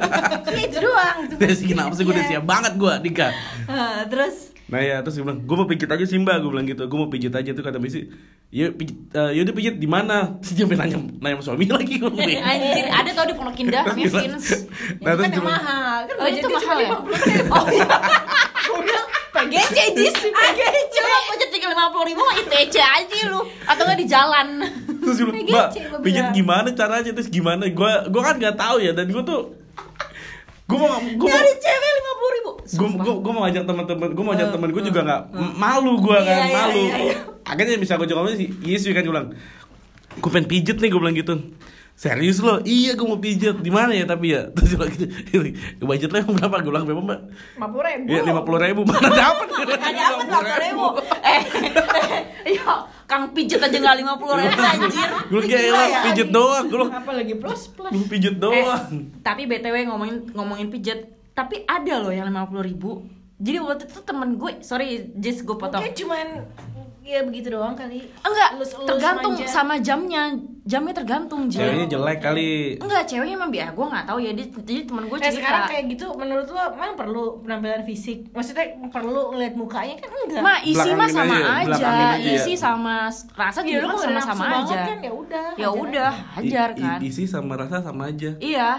[0.60, 2.30] itu doang dari segi nafsu gue udah Iya.
[2.30, 3.32] siap banget gue nikah
[3.64, 6.64] Ah, terus nah ya terus gue bilang gue mau pijit aja sih mbak gue bilang
[6.64, 8.12] gitu gue mau pijit aja tuh kata mbak Isi
[8.50, 11.94] ya pijit eh, yaudah pijit di mana terus dia sampai nanya nanya sama suami lagi
[11.96, 12.12] gue.
[12.12, 14.68] Anjir, ada tau di Pondok Indah, Vince.
[15.00, 16.90] nah itu terus kan dia yang mahal kan Oh, itu mahal ya?
[16.92, 17.56] cuma 50.000.
[17.56, 19.00] Oh, iya.
[19.34, 20.14] PGC Jis.
[20.14, 23.40] PGC Coba budget tinggal lima puluh ribu mah ITC aja lu.
[23.66, 24.48] Atau nggak di jalan.
[25.02, 27.10] Terus gue mbak bilang." gimana caranya?
[27.10, 27.66] Terus gimana?
[27.68, 29.40] Gue gue kan nggak tahu ya dan gue tuh
[30.64, 32.50] gue mau gue mau cewek lima puluh ribu.
[32.64, 35.22] Gue gue gue mau ngajak teman-teman gue mau ngajak teman gue juga nggak
[35.54, 36.80] malu gue kan Iya, iya, malu.
[36.80, 37.16] iya, iya.
[37.44, 39.28] akhirnya bisa gue jawab sih Yesus kan gue bilang.
[40.14, 41.34] Gue pengen pijet nih gue bilang gitu
[41.94, 42.58] serius lo?
[42.60, 43.56] Iya gue mau pijet.
[43.58, 44.48] Di mana ya tapi ya?
[44.54, 44.92] Terus dia bilang
[45.54, 46.56] gitu budget lo berapa?
[46.60, 47.20] Gue bilang berapa mbak?
[47.56, 48.06] 50 ribu.
[48.08, 48.80] Ya lima puluh ribu.
[48.88, 50.86] Mana dapat Gak dapet lima puluh ribu?
[51.22, 51.40] Eh,
[52.52, 52.72] yo,
[53.04, 55.08] Kang pijet aja nggak lima puluh ribu anjir.
[55.24, 56.64] gue ya elah, pijet doang.
[56.66, 57.34] Gue apa lagi?
[57.38, 57.90] Plus plus.
[57.90, 58.54] Gue pijet doang.
[58.90, 61.00] Eh, tapi btw ngomongin ngomongin pijet,
[61.32, 63.06] tapi ada loh yang lima puluh ribu.
[63.34, 65.82] Jadi waktu itu temen gue, sorry Jess gue potong.
[65.82, 66.26] mungkin cuman
[67.04, 69.46] ya begitu doang kali Enggak, Elus-elus tergantung manja.
[69.46, 70.32] sama jamnya.
[70.64, 71.92] Jamnya tergantung ceweknya Jess.
[71.92, 73.70] jelek kali Enggak, ceweknya emang biasa.
[73.70, 74.30] Gue nggak tahu ya.
[74.32, 75.70] Dia, jadi temen gue Eh, sekarang cerita.
[75.70, 80.54] kayak gitu menurut lo emang perlu penampilan fisik maksudnya perlu ngeliat mukanya kan enggak Ma,
[80.58, 81.66] isi mah Belakangin sama aja, aja.
[81.68, 82.32] belakangin aja ya.
[82.34, 82.94] Isi sama
[83.30, 84.80] rasa ya juga kan sama-sama nafsu banget aja.
[84.86, 86.32] kan ya udah Ya udah, aja.
[86.34, 86.98] hajar kan.
[86.98, 88.70] i- isi sama rasa sama aja Iya,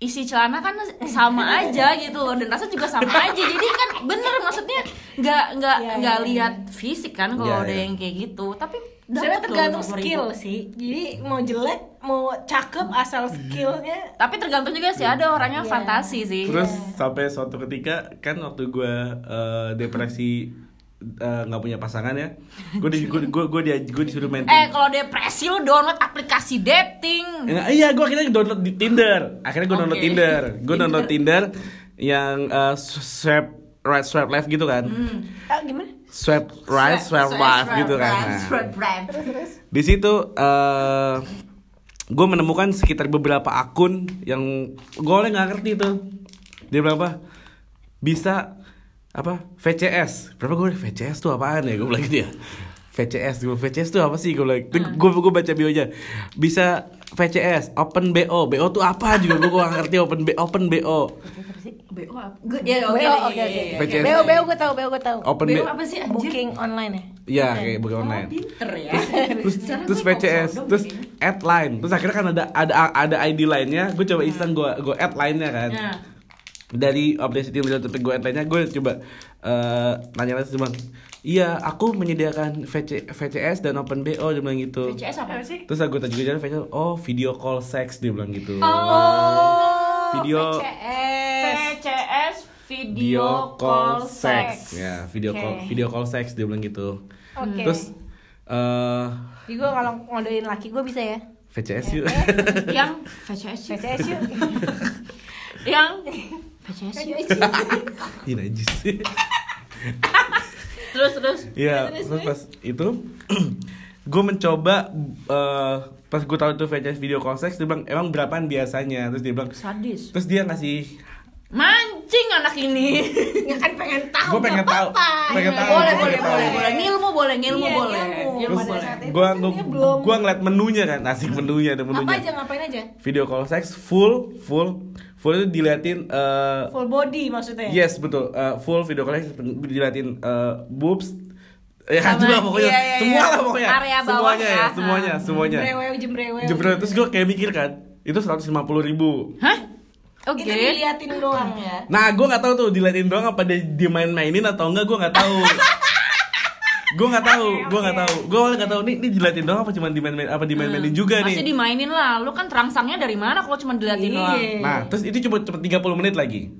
[0.00, 0.72] isi celana kan
[1.04, 3.36] sama aja gitu loh dan rasa juga sama aja.
[3.36, 4.80] Jadi kan bener maksudnya
[5.14, 7.82] nggak nggak Iya, nggak iya, lihat fisik kan kalau Iya, ada iya.
[7.84, 8.46] yang kayak gitu.
[8.54, 9.90] Tapi Sebenarnya tergantung 50.000.
[9.92, 15.60] skill sih jadi mau jelek mau cakep asal skillnya Tapi tergantung juga sih ada orangnya
[15.60, 15.68] Iya.
[15.68, 16.44] fantasi sih.
[16.46, 20.54] Terus sampai suatu ketika kan waktu gue eh, depresi
[21.00, 22.36] eh, nggak punya pasangan ya,
[22.76, 24.44] gue di gue gue gue dia gue disuruh main.
[24.44, 27.48] Eh kalau depresi lu download aplikasi dating.
[27.48, 29.40] Nah, iya, gue akhirnya download di Tinder.
[29.40, 30.06] Akhirnya gue download Oke.
[30.06, 30.40] Tinder.
[30.60, 31.42] Gue download Tinder
[31.96, 34.84] yang eh, swipe right, swipe left gitu kan.
[35.48, 38.10] ah, gimana Swipe right, swipe, left gitu kan.
[38.12, 39.06] right, Nah, Swipe right.
[39.70, 41.16] di situ eh
[42.10, 45.94] gue menemukan sekitar beberapa akun yang gue oleh nggak ngerti tuh.
[46.66, 47.10] Dia bilang apa?
[48.02, 48.58] Bisa
[49.10, 49.42] apa?
[49.58, 51.74] VCS berapa gue VCS tuh apaan ya?
[51.74, 52.28] Gue bilang gitu ya.
[52.90, 54.34] VCS gue VCS tuh apa sih?
[54.38, 55.90] Gue bilang gue gue baca bionya.
[56.38, 56.86] Bisa
[57.18, 59.42] VCS open BO BO tuh apa juga?
[59.42, 61.18] Gue gak ngerti open B, open BO
[61.90, 62.38] BO apa?
[62.46, 64.02] Gue ya BO, oke oke iya, iya, iya.
[64.06, 65.18] BO BO gue tahu, BO gue tahu.
[65.26, 66.14] open BO apa sih anjir?
[66.14, 67.02] Booking online ya.
[67.30, 68.26] Iya kayak bukan online.
[68.30, 68.92] Pinter ya.
[69.42, 71.18] terus terus VCS terus ini.
[71.18, 71.72] add line.
[71.82, 75.50] Terus akhirnya kan ada ada ada ID lainnya gue coba iseng gue gue add line-nya
[75.50, 75.70] kan.
[75.70, 75.94] Nah,
[76.70, 79.02] dari aplikasi tim tapi gue line-nya gue coba
[79.40, 80.74] eh nanya lagi bang
[81.20, 85.66] iya aku menyediakan VC, VCS dan open BO dia bilang gitu VCS apa sih?
[85.66, 91.44] terus aku tanya juga VCS oh video call sex dia bilang gitu Oh, Video- VCS.
[91.76, 94.74] VCS video call sex.
[94.74, 97.02] ya video call video call sex dia bilang gitu
[97.34, 97.62] Oke.
[97.62, 97.90] terus
[98.46, 99.06] eh
[99.42, 101.18] Jadi gue kalau ngodein laki gue bisa ya.
[101.50, 102.06] VCS yuk
[102.70, 102.90] Yang
[103.26, 103.74] VCS yuk.
[103.76, 104.20] VCS yuk.
[105.74, 105.90] Yang
[106.70, 108.28] Yuk.
[108.28, 108.68] Ih, najis
[110.90, 111.40] Terus terus.
[111.54, 112.86] Iya, terus pas itu
[114.10, 114.90] gue mencoba
[115.30, 115.76] eh,
[116.10, 119.30] pas gue tahu itu VCS video call sex dia bilang emang berapaan biasanya terus dia
[119.30, 120.10] bilang Sadis.
[120.10, 120.98] terus dia ngasih
[121.50, 123.02] Mancing anak ini.
[123.44, 124.30] Ya kan pengen tahu.
[124.32, 124.86] Gue pengen tahu,
[125.32, 125.58] pengen Iya.
[125.58, 125.70] tahu.
[125.72, 126.54] boleh gua boleh boleh tahu.
[126.54, 126.70] boleh.
[126.72, 128.02] Ngilmu boleh ngilmu Iya, boleh.
[128.38, 128.58] ngilmu.
[128.62, 128.82] Boleh.
[129.02, 129.36] gue kan
[130.00, 132.80] gue ngeliat menunya kan asik menunya ada Apa menunya aja ngapain aja?
[132.96, 137.66] video call sex full full full itu diliatin eh, Full body maksudnya.
[137.68, 141.10] yes betul eh, full video call sex diliatin eh, boobs
[141.84, 143.22] ya Sama- juga pokoknya iya, iya, semua iya.
[143.26, 144.54] lah pokoknya Area bawah semuanya ya.
[144.54, 146.46] ya semuanya semuanya Jembrewew jembrewew.
[146.46, 149.58] jebret terus gue kayak mikir kan itu seratus lima puluh ribu Hah?
[150.22, 150.42] Oke.
[150.42, 151.88] Itu diliatin doang ya.
[151.88, 155.36] nah gue nggak tahu tuh diliatin doang apa dia dimain-mainin atau enggak gue nggak tahu
[156.98, 159.70] gue nggak tahu gue nggak tahu gue awalnya nggak tahu nih ini diliatin doang apa
[159.70, 162.18] cuma dimain-main apa dimain-mainin juga Masih nih dimainin lah.
[162.18, 164.34] Lu kan terangsangnya dari mana kalau cuma diliatin doang?
[164.34, 164.58] Iya.
[164.58, 166.50] nah terus itu cuma cuma 30 menit lagi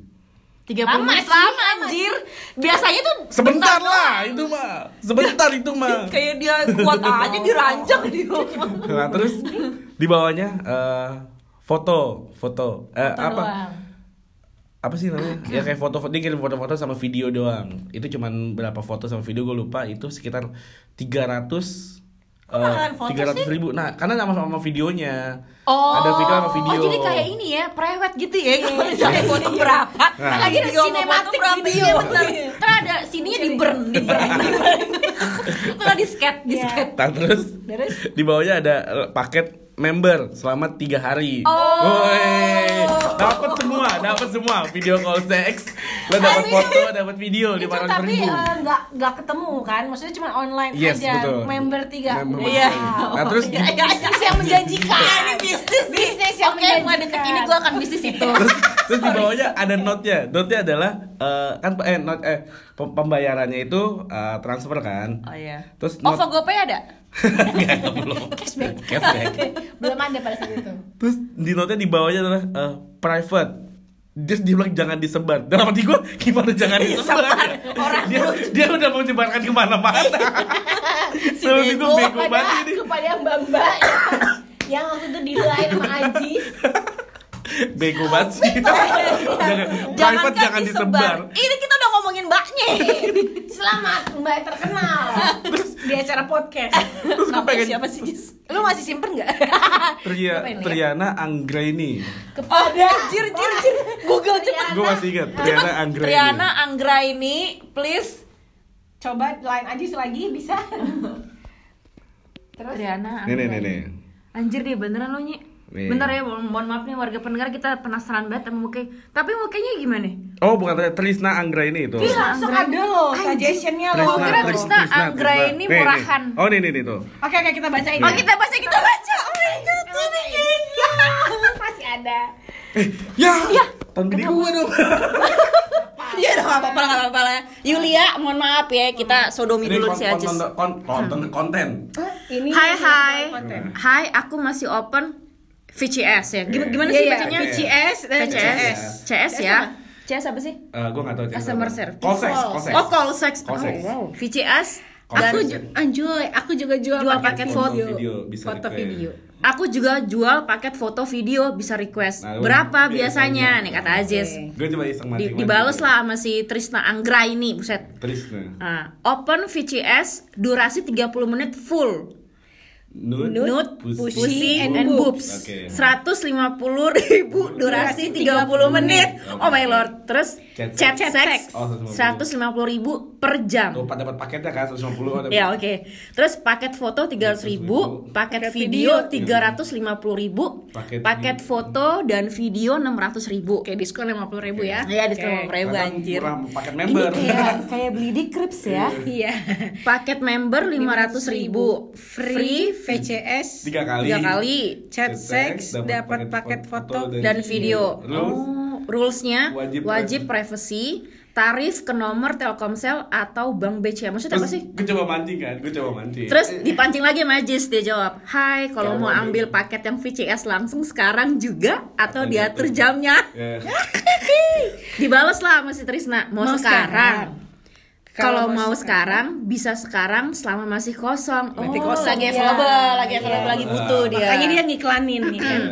[0.65, 2.13] 30 Lama menit sih, lama anjir.
[2.55, 3.91] Biasanya tuh sebentar bentar lah
[4.23, 4.31] doang.
[4.31, 4.71] itu mah
[5.03, 8.39] sebentar itu mah Kayak dia kuat aja diranjang dia.
[8.87, 9.43] nah terus
[9.93, 11.09] di bawahnya eh,
[11.71, 11.99] foto
[12.35, 13.73] foto eh, Foto apa doang.
[14.81, 18.81] apa sih namanya ya kayak foto dia kirim foto-foto sama video doang itu cuman berapa
[18.81, 20.51] foto sama video gue lupa itu sekitar
[20.99, 22.03] 300
[22.51, 25.95] mahalan foto tiga ratus ribu nah karena sama sama videonya Oh.
[25.95, 28.59] ada video sama video Oh, jadi kayak ini ya, prewed gitu ya.
[28.59, 30.05] Kalau misalnya foto berapa?
[30.19, 30.39] Nah.
[30.43, 31.85] Lagi ada sinematik video.
[31.87, 32.27] Iya bener.
[32.59, 34.31] Kan ada sininya di burn, di burn.
[35.71, 36.67] Itu lah di sket, di Iya.
[36.67, 36.89] sket.
[36.99, 37.93] nah, terus Terus?
[38.11, 39.47] di bawahnya ada eh, paket
[39.81, 41.97] member selama tiga hari Oh.
[43.17, 45.73] dapat semua dapat semua video call sex
[46.09, 50.15] lo dapat foto dapat video itu lima ratus tapi eh, nggak nggak ketemu kan maksudnya
[50.15, 51.41] cuma online Yes, aja betul.
[51.45, 52.69] member tiga Member Iya.
[53.11, 53.85] Nah, terus Iya, iya, iya.
[53.87, 56.99] bisnis yang menjanjikan Ini bisnis, bisnis yang Oke, menjanjikan.
[57.01, 58.29] deket ini gue akan bisnis itu.
[58.31, 58.53] terus,
[58.87, 60.19] terus di bawahnya ada note-nya.
[60.27, 62.39] Note-nya adalah eh, kan eh note eh
[62.75, 65.09] pem- pembayarannya itu eh, transfer kan.
[65.23, 65.65] Oh iya.
[65.77, 66.79] Terus Oh, note Fogopay ada?
[67.13, 68.19] Enggak, belum.
[68.33, 69.51] cashback Cashback.
[69.77, 73.53] belum ada pada saat itu Terus di note-nya di bawahnya adalah eh, private.
[74.13, 75.39] Terus dia bilang jangan disebar.
[75.45, 77.27] Dalam hati gue gimana jangan disebar?
[77.73, 78.21] Orang dia,
[78.51, 80.03] dia udah mau menyebarkan ke mana-mana.
[81.11, 81.91] Si Dalam bego.
[81.91, 82.73] bego banget kepada ini.
[82.79, 83.75] kepada yang mbak mbak
[84.69, 86.45] yang waktu itu di line sama Ajis
[87.75, 88.53] Bego banget sih.
[88.63, 91.17] jangan, private jangan disebar.
[91.31, 92.67] Ini kita udah ngomongin mbaknya.
[93.61, 95.05] selamat mbak terkenal
[95.85, 96.73] di acara podcast
[97.05, 98.23] Terus gue pengen siapa sih, Jis?
[98.49, 99.31] lu masih simpen nggak
[100.03, 100.43] Tria.
[100.65, 102.01] Triana Anggraini.
[102.33, 103.75] kepada Jir, jir, jir.
[104.09, 104.67] Google cepet.
[104.75, 106.09] Gue masih ingat Triana Anggraini.
[106.09, 107.39] Triana Anggraini,
[107.71, 108.25] please.
[109.01, 110.61] coba line Ajis lagi bisa
[112.53, 113.61] terus Triana Nih nih nih Anggraini.
[113.65, 113.81] nih.
[114.31, 115.50] Anjir dia beneran lo Nyi.
[115.71, 115.87] Nih.
[115.87, 118.91] Bentar ya, mohon mohon maaf nih warga pendengar kita penasaran banget sama mukanya.
[119.13, 120.11] Tapi mukanya gimana?
[120.41, 121.95] Oh bukan Tri- Trisna Anggraini itu.
[121.97, 125.79] Ih, langsung ada loh suggestionnya loh Trisna, kira Tris- Trisna Anggraini Nih, nih.
[125.79, 126.23] murahan.
[126.35, 126.99] Oh nih nih nih tuh.
[127.17, 129.15] oke oke kita bacain Oh kita baca kita baca.
[129.21, 130.89] Oh my god, ini kayaknya.
[131.63, 132.21] masih ada
[133.17, 133.33] Ya.
[133.49, 133.65] Ya.
[133.93, 134.69] Tahun gede gue dong.
[136.11, 137.39] Iya dong, apa-apa lah, apa-apa lah.
[137.63, 140.27] Yulia, mohon maaf ya, kita sodomi Ini dulu kon- si Ajis.
[140.27, 141.69] konten kon- konten konten.
[142.29, 143.19] ini Hai hai,
[143.73, 145.20] hai aku masih open
[145.75, 146.43] VCS ya.
[146.47, 147.41] Gimana, gimana Iya, sih iya, bacanya?
[147.41, 148.79] VCS dan VCS, CS.
[149.07, 149.59] CS ya.
[150.07, 150.55] CS apa sih?
[150.59, 151.27] Eh, gue gak tahu.
[151.31, 152.03] Customer service.
[152.03, 152.73] Call sex, call sex.
[152.75, 153.35] Oh call sex.
[153.47, 153.75] Call sex.
[153.81, 154.03] Oh, wow.
[154.11, 154.69] VCS
[155.11, 155.39] aku
[155.75, 158.79] anjoy aku juga jual, Jual paket paket video, video, bisa foto request.
[158.79, 162.25] video aku juga jual paket foto video bisa request.
[162.25, 163.57] Nah, Berapa biasanya.
[163.57, 163.65] biasanya?
[163.65, 164.29] Nih kata Aziz.
[164.55, 165.21] Gue coba iseng mati.
[165.21, 167.97] Di, dibales lah sama si Trisna Anggra ini, buset.
[167.99, 168.61] Trisna.
[168.61, 172.20] Nah, open VCS durasi 30 menit full.
[172.91, 175.47] Nude, Nude, pussy, pussy, and, and boobs.
[175.47, 175.71] Oke.
[175.71, 176.59] 150
[177.07, 179.15] ribu durasi 30 menit.
[179.39, 180.11] Oh my lord.
[180.11, 181.49] Terus Chat chat, sex.
[181.49, 183.73] sex Oh, 150 ribu per jam.
[183.73, 185.27] Tuh, dapat paketnya kan 150 ada.
[185.31, 185.87] Ya oke.
[186.13, 189.71] Terus paket foto 300 ribu, paket video 350
[190.19, 191.47] ribu, Paket paket video.
[191.49, 193.63] foto dan video 600 ribu.
[193.63, 194.83] Oke, diskon 50 ribu ya.
[194.85, 195.49] Ya diskon Oke.
[195.49, 196.21] 50 ribu anjir.
[196.53, 197.11] paket Ini member.
[197.15, 198.91] kayak kayak beli di Crips ya.
[198.93, 199.33] Iya.
[199.81, 204.07] Paket member 500 ribu, free VCS Tiga kali.
[204.07, 208.01] tiga kali chat seks dapat paket foto dan video.
[208.01, 208.39] Rules.
[208.41, 214.11] Oh, rulesnya Wajib wajib, privacy, tarif ke nomor Telkomsel atau Bank BCA.
[214.11, 214.67] Maksudnya apa sih?
[214.67, 216.27] gue coba mancing kan, gue coba mancing.
[216.27, 220.83] Terus dipancing lagi sama Jis dia jawab, Hai, kalau mau ambil paket yang VCS langsung
[220.83, 222.77] sekarang juga atau Atau diatur gitu.
[222.77, 223.17] jamnya.
[223.31, 223.63] Ya.
[224.99, 226.91] Dibales lah sama si Trisna, mau, Mau sekarang.
[226.91, 227.29] sekarang.
[228.21, 231.57] Kalau mau mau sekarang bisa sekarang selama masih kosong.
[231.57, 232.33] Nanti oh, kosong, lagi ya.
[232.33, 233.21] available, lagi Iya.
[233.21, 234.19] available, lagi butuh dia.
[234.23, 235.63] Makanya dia ngiklanin nih kan.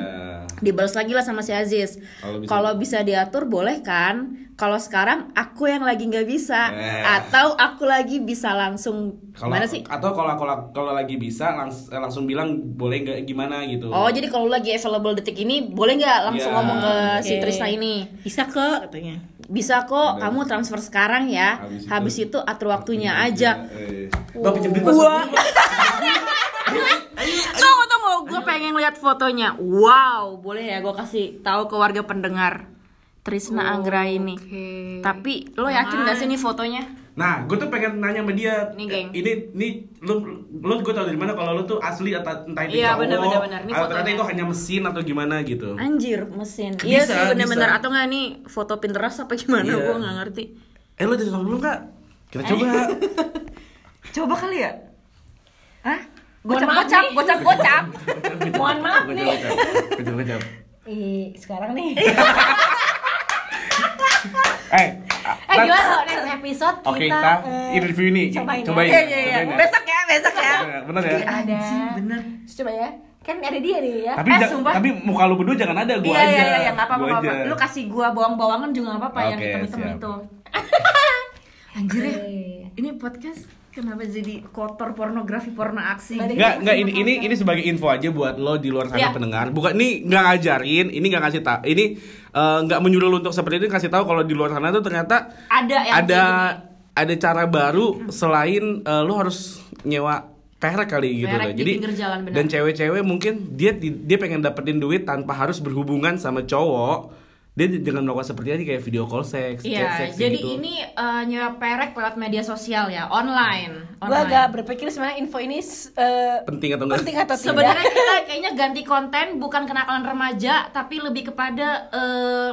[0.58, 2.02] Dibalas lagi lah sama si Aziz.
[2.44, 4.34] Kalau bisa- bisa diatur boleh kan?
[4.58, 7.06] Kalau sekarang aku yang lagi nggak bisa, Eh.
[7.06, 9.87] atau aku lagi bisa langsung Kalau gimana sih?
[9.87, 13.87] Atau kalau kalau kalau lagi bisa langs, langsung bilang boleh nggak gimana gitu.
[13.87, 16.58] Oh jadi kalau lagi available detik ini boleh nggak langsung Iya.
[16.58, 17.42] ngomong ke si Oke.
[17.46, 18.11] Trisna ini?
[18.18, 19.22] Bisa ke katanya.
[19.48, 20.28] Bisa kok, Bener.
[20.28, 21.56] kamu transfer sekarang ya.
[21.64, 23.64] Habis Habis, itu- itu, atur waktunya aja.
[23.72, 24.12] Eh.
[27.58, 29.56] Tunggu tunggu, gue pengen lihat fotonya.
[29.58, 32.68] Wow, boleh ya gue kasih tahu ke warga pendengar.
[33.24, 34.37] Trisna Anggra ini.
[34.40, 34.68] Oke.
[35.04, 36.82] Tapi lo yakin gak sih nih fotonya?
[37.18, 38.70] Nah, gue tuh pengen nanya sama dia.
[38.78, 39.09] Nih, geng.
[39.11, 40.14] eh, Ini, ini, lu,
[40.54, 43.18] lu gue tau dari mana kalau lu tuh asli atau entah itu Iya, cowok, bener,
[43.18, 43.61] bener, bener.
[43.66, 45.74] Ini atau ternyata itu hanya mesin atau gimana gitu.
[45.74, 46.78] Anjir, mesin.
[46.78, 49.66] Bisa, iya sih bener-bener atau nggak nih foto Pinterest apa gimana?
[49.66, 49.83] Iya.
[49.83, 50.44] Gue nggak ngerti.
[50.94, 51.78] Eh, lu udah belum kak?
[52.31, 52.66] Kita coba.
[54.14, 54.72] Coba kali ya?
[55.85, 56.00] Hah?
[56.40, 57.85] Gocap, gocap, gocap, gocap.
[58.57, 59.26] Mohon maaf nih.
[60.00, 60.40] Kecap, kecap.
[60.87, 61.92] Ih, sekarang nih.
[64.70, 64.88] Eh,
[65.30, 68.22] Eh gimana kalau next episode kita Oke, kita eh, ini review ini.
[68.30, 68.66] cobain ya.
[68.66, 68.88] Cobain.
[68.88, 69.34] Iya, iya, iya.
[69.34, 69.56] Cobain ya.
[69.58, 70.54] Besok ya, besok ya.
[70.82, 71.18] Bener ya?
[71.24, 71.58] ada.
[71.94, 72.20] bener.
[72.42, 72.88] Terus coba ya.
[73.18, 74.14] Kan ada dia nih ya.
[74.14, 74.72] Tapi Eh, sumpah.
[74.72, 76.24] tapi muka lu berdua jangan ada, gua Iya, aja.
[76.24, 77.32] iya, iya, iya, nggak apa-apa, Gua apa-apa.
[77.34, 77.44] aja.
[77.44, 80.12] Lu kasih gua bawang-bawangan juga nggak apa-apa yang Oke, hitam-hitam itu.
[81.70, 82.66] Anjir ya, Iya.
[82.74, 83.40] ini podcast
[83.78, 86.18] kenapa jadi kotor pornografi porno aksi?
[86.18, 89.14] Enggak, enggak ini ini ini sebagai info aja buat lo di luar sana Iya.
[89.14, 89.54] pendengar.
[89.54, 91.60] Bukan ini nggak ngajarin, ini nggak ngasih tahu.
[91.62, 91.84] Ini
[92.34, 95.30] eh, nggak menyuruh lo untuk seperti itu kasih tahu kalau di luar sana tuh ternyata
[95.46, 96.54] Ada yang ada kayak
[96.98, 101.46] ada cara baru selain eh, lo harus nyewa perek kali gitu loh.
[101.48, 102.34] di Jadi pinggir jalan, benar.
[102.34, 107.14] dan cewek-cewek mungkin dia dia pengen dapetin duit tanpa harus berhubungan sama cowok.
[107.58, 110.62] Dia dengan melakukan seperti ini kayak video call seks, chat Iya, seks jadi gitu.
[110.62, 113.98] ini eh, nyewa perek lewat media sosial ya, online.
[113.98, 114.30] Gue online.
[114.30, 117.02] agak berpikir sebenarnya info ini eh, penting atau enggak?
[117.02, 117.50] penting atau tidak.
[117.50, 122.50] Sebenarnya kita kayaknya ganti konten bukan kenakalan remaja, tapi lebih kepada eh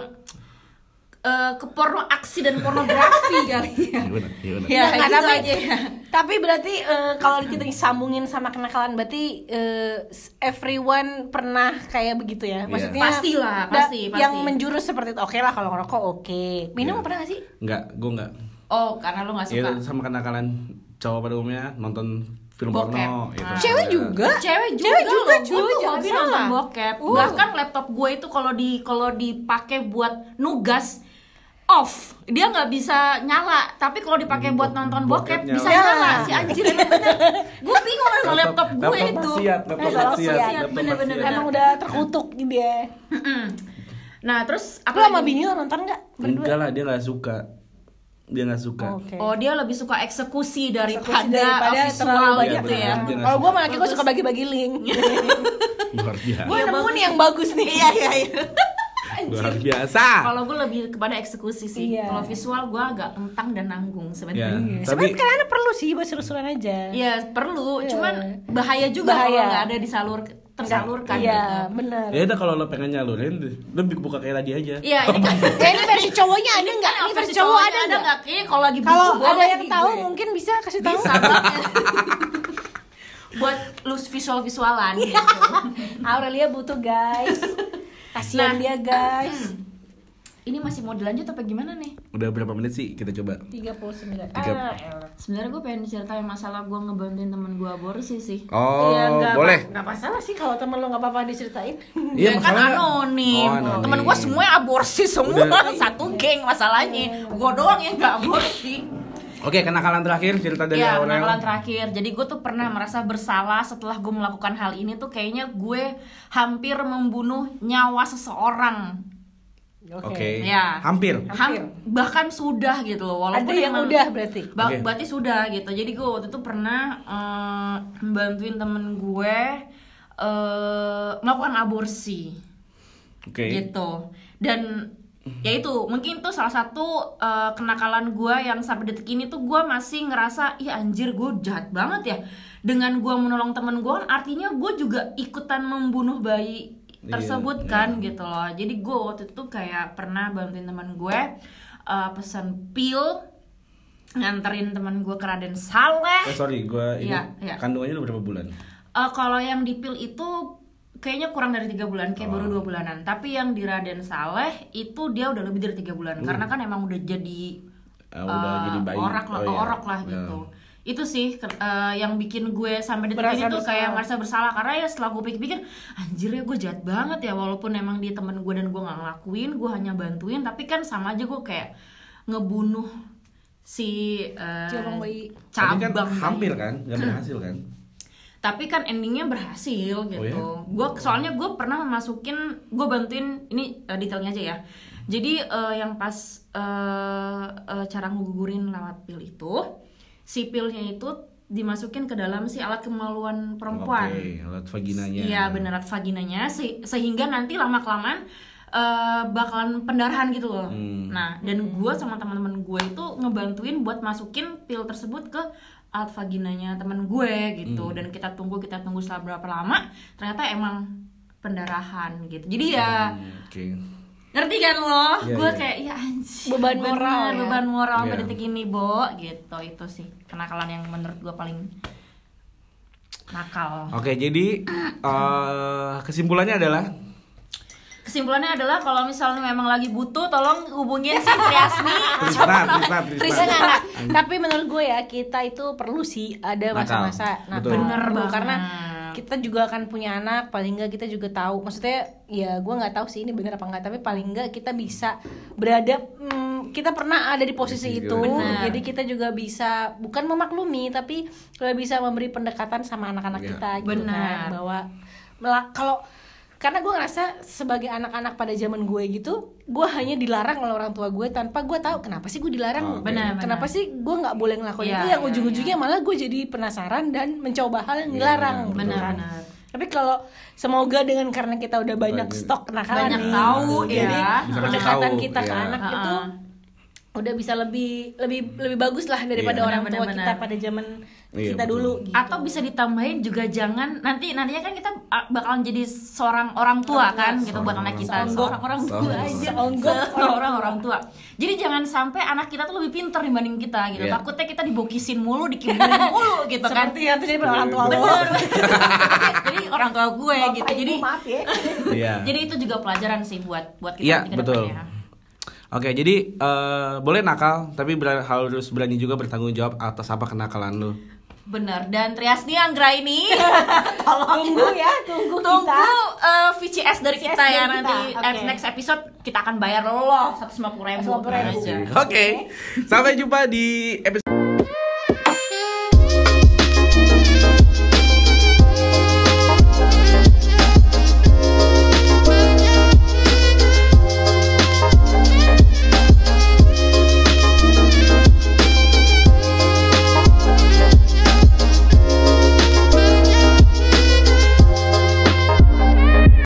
[1.26, 3.98] eh, ke porno aksi dan pornografi kali ya.
[3.98, 4.68] Iya benar, iya benar.
[4.68, 5.78] Ya, Nggak, gitu tapi, aja ya.
[6.08, 10.06] tapi berarti eh, kalau kita sambungin sama kenakalan berarti eh,
[10.40, 12.64] everyone pernah kayak begitu ya?
[12.64, 12.70] Iya.
[12.70, 14.22] Maksudnya Pastilah, da- pasti, pasti.
[14.22, 15.20] Yang menjurus seperti itu.
[15.20, 16.46] Oke lah kalau ngerokok oke.
[16.72, 17.04] Minum Iya.
[17.04, 17.40] pernah gak sih?
[17.58, 18.32] Enggak, gua enggak.
[18.68, 19.58] Oh, karena lo gak suka.
[19.58, 20.46] Ya sama kenakalan
[20.96, 22.08] cowok pada umumnya nonton
[22.52, 22.96] film Bokep.
[22.96, 23.44] porno gitu.
[23.46, 23.60] Ah.
[23.60, 24.28] Cewek juga?
[24.40, 26.96] Cewek juga, Cewek juga, loh, gue tuh hobi nonton bokep.
[26.98, 27.14] Uh.
[27.14, 31.04] Bahkan laptop gue itu kalau di kalau dipakai buat nugas
[31.68, 33.74] off, dia nggak bisa nyala.
[33.74, 35.92] Tapi kalau dipakai buat nonton bokep, Bokep bisa nyala.
[35.92, 36.10] nyala.
[36.22, 37.16] Si anjir emang bener.
[37.60, 39.30] Gue bingung sama laptop gue laptop itu.
[39.32, 41.16] maksiat, laptop Eh, maksiat, laptop bener-bener.
[41.16, 41.32] maksiat.
[41.32, 42.74] Emang udah terkutuk dia.
[43.10, 43.44] Mm-mm.
[44.22, 45.26] Nah terus apa sama lagi?
[45.28, 46.00] bini lo nonton gak?
[46.18, 47.38] Enggak lah, dia nggak suka.
[48.26, 48.86] Dia nggak suka.
[48.96, 49.16] Oke.
[49.18, 52.94] Oh dia lebih suka eksekusi daripada, Eksekusi daripada visual gitu ya.
[53.00, 54.74] nggak Kalau gue malah gue suka bagi-bagi link.
[55.96, 56.44] Luar biasa.
[56.44, 57.68] gue nemu nih yang bagus nih.
[57.72, 58.42] Iya iya iya.
[59.26, 60.06] Luar biasa.
[60.24, 61.86] Kalau gue lebih kepada eksekusi sih.
[61.92, 62.08] Iya.
[62.08, 64.50] Kalau visual gue agak kentang dan nanggung Ya, sebenarnya.
[64.50, 66.78] tapi Sebenarnya kadang-kadang perlu sih buat seru-seruan aja.
[66.90, 67.90] Iya perlu, Iya.
[67.90, 68.14] cuman
[68.48, 69.26] bahaya juga Bahaya.
[69.26, 70.20] kalau nggak ada disalur
[70.56, 71.18] tersalurkan.
[71.18, 71.36] Iya,
[71.68, 71.76] gitu.
[71.76, 72.08] benar.
[72.10, 73.34] ya udah kalau lo pengen nyalurin,
[73.68, 74.76] lo buka kayak tadi aja.
[74.80, 75.36] Iya ini kan.
[75.60, 76.94] Ya ini versi cowoknya ada nggak?
[76.94, 78.18] Kan Ini versi cowok cowoknya ada nggak?
[78.22, 80.04] Kayaknya kalau lagi Kalau ada yang nih tahu gue.
[80.04, 80.96] mungkin bisa kasih tahu.
[80.96, 81.12] bisa.
[83.36, 84.96] Buat lu visual visualan.
[84.96, 85.12] gitu.
[86.08, 87.44] Aurelia butuh guys.
[88.16, 88.58] Kasihan Nah.
[88.58, 89.40] dia guys.
[90.46, 91.98] Ini masih mau dilanjut apa gimana nih?
[92.12, 93.42] Udah berapa menit sih kita coba?
[93.50, 94.30] 39.
[94.30, 95.10] Tiga- Ah, elah.
[95.16, 98.46] Sebenarnya gue pengen ceritain masalah gue ngebantuin temen gue aborsi sih.
[98.48, 99.60] Oh, Iya, nggak boleh.
[99.60, 101.82] apa- nggak masalah sih kalau temen lo nggak apa-apa diceritain.
[102.16, 103.42] Iya, ya kan anonim.
[103.44, 103.82] Oh, anonim.
[103.82, 105.74] Temen gue semua aborsi semua Udah.
[105.82, 107.26] satu geng masalahnya.
[107.26, 108.86] Gue doang yang nggak aborsi.
[109.42, 111.12] Oke, kenakalan terakhir cerita dari ya, Aurel.
[111.12, 111.86] kenakalan terakhir.
[111.92, 115.98] Jadi gue tuh pernah merasa bersalah setelah gue melakukan hal ini tuh kayaknya gue
[116.30, 119.02] hampir membunuh nyawa seseorang.
[119.86, 120.42] Oke.
[120.42, 120.82] Ya.
[120.82, 121.22] Hampir.
[121.30, 123.22] Ham- bahkan sudah gitu loh.
[123.22, 124.42] Ada Walaupun yang emang- udah berarti.
[124.50, 124.82] Ba- Oke.
[124.82, 125.70] Berarti sudah gitu.
[125.70, 129.38] Jadi gue waktu itu pernah eh, membantuin temen gue
[130.16, 132.32] eh melakukan aborsi
[133.28, 133.52] Oke.
[133.52, 134.10] gitu
[134.40, 134.90] dan
[135.42, 139.58] ya itu mungkin tuh salah satu eh, kenakalan gue yang sampai detik ini tuh gue
[139.66, 142.18] masih ngerasa ih anjir gue jahat banget ya
[142.62, 148.26] dengan gue menolong temen gue artinya gue juga ikutan membunuh bayi Iya, tersebut kan gitu
[148.26, 151.14] loh jadi gue waktu itu kayak pernah bantuin teman gue
[151.86, 153.22] eh, pesan pil
[154.16, 157.56] nganterin teman gue ke Raden Saleh Eh, sorry, gua ini Iya, iya.
[157.60, 158.46] kandungannya udah berapa bulan?
[158.90, 160.28] Eh, kalau yang di pil itu
[161.06, 162.34] kayaknya kurang dari tiga bulan, kayak Oh.
[162.34, 162.98] baru dua bulanan.
[163.02, 166.82] Tapi yang di Raden Saleh itu dia udah lebih dari tiga bulan, karena kan emang
[166.84, 167.62] udah jadi
[168.10, 168.98] Ah, udah eh, jadi bayi.
[168.98, 169.58] orak lah, Oh, iya.
[169.62, 170.40] orok lah gitu.
[170.84, 174.54] Itu sih ke- eh, yang bikin gue sampai detik Merasa ini tuh kayak merasa bersalah
[174.54, 175.60] karena ya setelah gue pikir-pikir
[175.96, 179.52] anjir ya gue jahat banget ya walaupun emang dia temen gue dan gue nggak ngelakuin,
[179.56, 181.74] gue hanya bantuin tapi kan sama aja gue kayak
[182.26, 182.86] ngebunuh
[183.64, 183.90] si
[184.30, 185.34] eh, Cabang bayi.
[185.50, 187.56] Tapi kan cabang bayi hampir kan, nggak berhasil kan?
[188.46, 190.22] tapi kan endingnya berhasil gitu.
[190.22, 190.38] ya?
[190.70, 194.58] Gue soalnya gue pernah masukin, gue bantuin ini eh, detailnya aja ya.
[195.10, 196.14] Jadi eh, yang pas
[196.54, 199.66] eh, eh, cara ngegugurin lewat pil itu,
[200.22, 201.10] si pilnya itu
[201.50, 204.14] dimasukin ke dalam si alat kemaluan perempuan.
[204.14, 205.22] Oke, alat vaginanya.
[205.26, 208.30] Iya bener alat vaginanya se- sehingga nanti lama kelamaan
[209.32, 210.68] bakalan pendarahan gitu loh.
[210.68, 211.08] Hmm.
[211.08, 215.40] Nah dan gue sama teman-teman gue itu ngebantuin buat masukin pil tersebut ke
[215.96, 217.88] alat vaginanya teman gue gitu.
[217.88, 217.96] Hmm.
[217.96, 220.76] Dan kita tunggu kita tunggu setelah berapa lama ternyata emang
[221.40, 222.44] pendarahan gitu.
[222.46, 223.64] Jadi ya Hmm, Oke.
[224.32, 225.08] ngerti kan lo?
[225.24, 225.56] Iya, gue iya.
[225.56, 226.50] kayak ya anjir.
[226.52, 227.38] Beban bener, moral ya.
[227.40, 228.22] beban moral sampai Iya.
[228.22, 228.92] detik ini, Bo.
[229.16, 231.60] Gitu itu sih kenakalan yang menurut gue paling
[233.28, 233.90] nakal.
[233.92, 234.62] Oke, jadi
[235.02, 236.84] eh, kesimpulannya adalah
[238.06, 241.96] Kesimpulannya adalah kalau misalnya memang lagi butuh, tolong hubungin si Triasmi.
[243.20, 243.82] Trisna.
[244.14, 247.42] Tapi menurut gue ya kita itu perlu sih ada masa-masa.
[247.50, 247.82] Betul.
[247.82, 248.30] Bener banget.
[248.32, 248.56] karena
[249.16, 253.08] kita juga akan punya anak paling nggak kita juga tahu maksudnya ya gue nggak tahu
[253.08, 255.24] sih ini bener apa enggak tapi paling nggak kita bisa
[255.56, 258.68] berada hmm, kita pernah ada di posisi itu Bener.
[258.68, 261.32] jadi kita juga bisa bukan memaklumi tapi
[261.64, 263.50] lebih bisa memberi pendekatan sama anak-anak Iya.
[263.56, 264.52] kita gitu Benar.
[264.52, 264.52] kan
[265.40, 265.96] bahwa kalau
[266.66, 271.08] karena gue ngerasa sebagai anak-anak pada zaman gue gitu gue hanya dilarang oleh orang tua
[271.08, 273.06] gue tanpa gue tahu kenapa sih gue dilarang Oke.
[273.06, 273.76] Benar, kenapa benar.
[273.76, 277.38] sih gue nggak boleh ngelakuin Iya, itu yang iya, ujung-ujungnya malah gue jadi penasaran dan
[277.38, 279.16] mencoba hal yang dilarang benar, gitu benar, kan.
[279.16, 279.42] benar.
[279.70, 280.18] tapi kalau
[280.54, 284.34] semoga dengan karena kita udah banyak Banyak- stok kenakalan banyak nih, tahu, jadi ya.
[284.42, 285.64] Kasih pendekatan tahu, kita ke iya.
[285.64, 285.94] anak Ha-ha.
[285.94, 286.16] itu
[287.16, 289.68] udah bisa lebih lebih lebih bagus lah daripada Iya.
[289.68, 290.42] orang tua Benar, kita benar.
[290.42, 290.86] pada zaman
[291.36, 291.74] Iya, kita betul.
[291.76, 292.16] dulu gitu.
[292.16, 294.90] Atau bisa ditambahin juga jangan nanti nantinya kan kita
[295.28, 298.32] bakalan jadi seorang orang tua kan gitu buat anak orang kita tua.
[298.32, 299.52] seorang orang tua Seorang aja
[300.16, 300.98] seorang orang tua.
[301.36, 304.04] Jadi jangan sampai anak kita tuh lebih pintar dibanding kita gitu.
[304.04, 304.16] Iya.
[304.16, 306.88] Takutnya kita dibokisin mulu, dikibulin mulu gitu kan.
[306.88, 308.28] seperti yang terjadi pada orang tua lo Bener.
[309.46, 310.64] jadi orang tua gue gitu.
[310.64, 311.42] Bapak, Jadi Ibu, maaf ya
[311.88, 312.14] Iya.
[312.24, 314.84] jadi itu juga pelajaran sih buat buat kita Iya, nanti ke depannya.
[315.68, 320.72] Oke, jadi eh, boleh nakal, tapi ber- harus berani juga bertanggung jawab atas apa kenakalan
[320.74, 320.92] lu.
[321.46, 321.86] Bener.
[321.94, 323.30] Dan Triasni Anggra ini
[324.08, 325.86] tolong tunggu ya tunggu, tunggu kita
[326.26, 328.46] eh, VCS dari VCS kita ya nanti kita, eh, oke.
[328.50, 331.54] next episode kita akan bayar lo 150 ribu 150.000.
[331.54, 331.76] aja.
[332.02, 332.26] Oke,
[332.90, 334.25] sampai jumpa di episode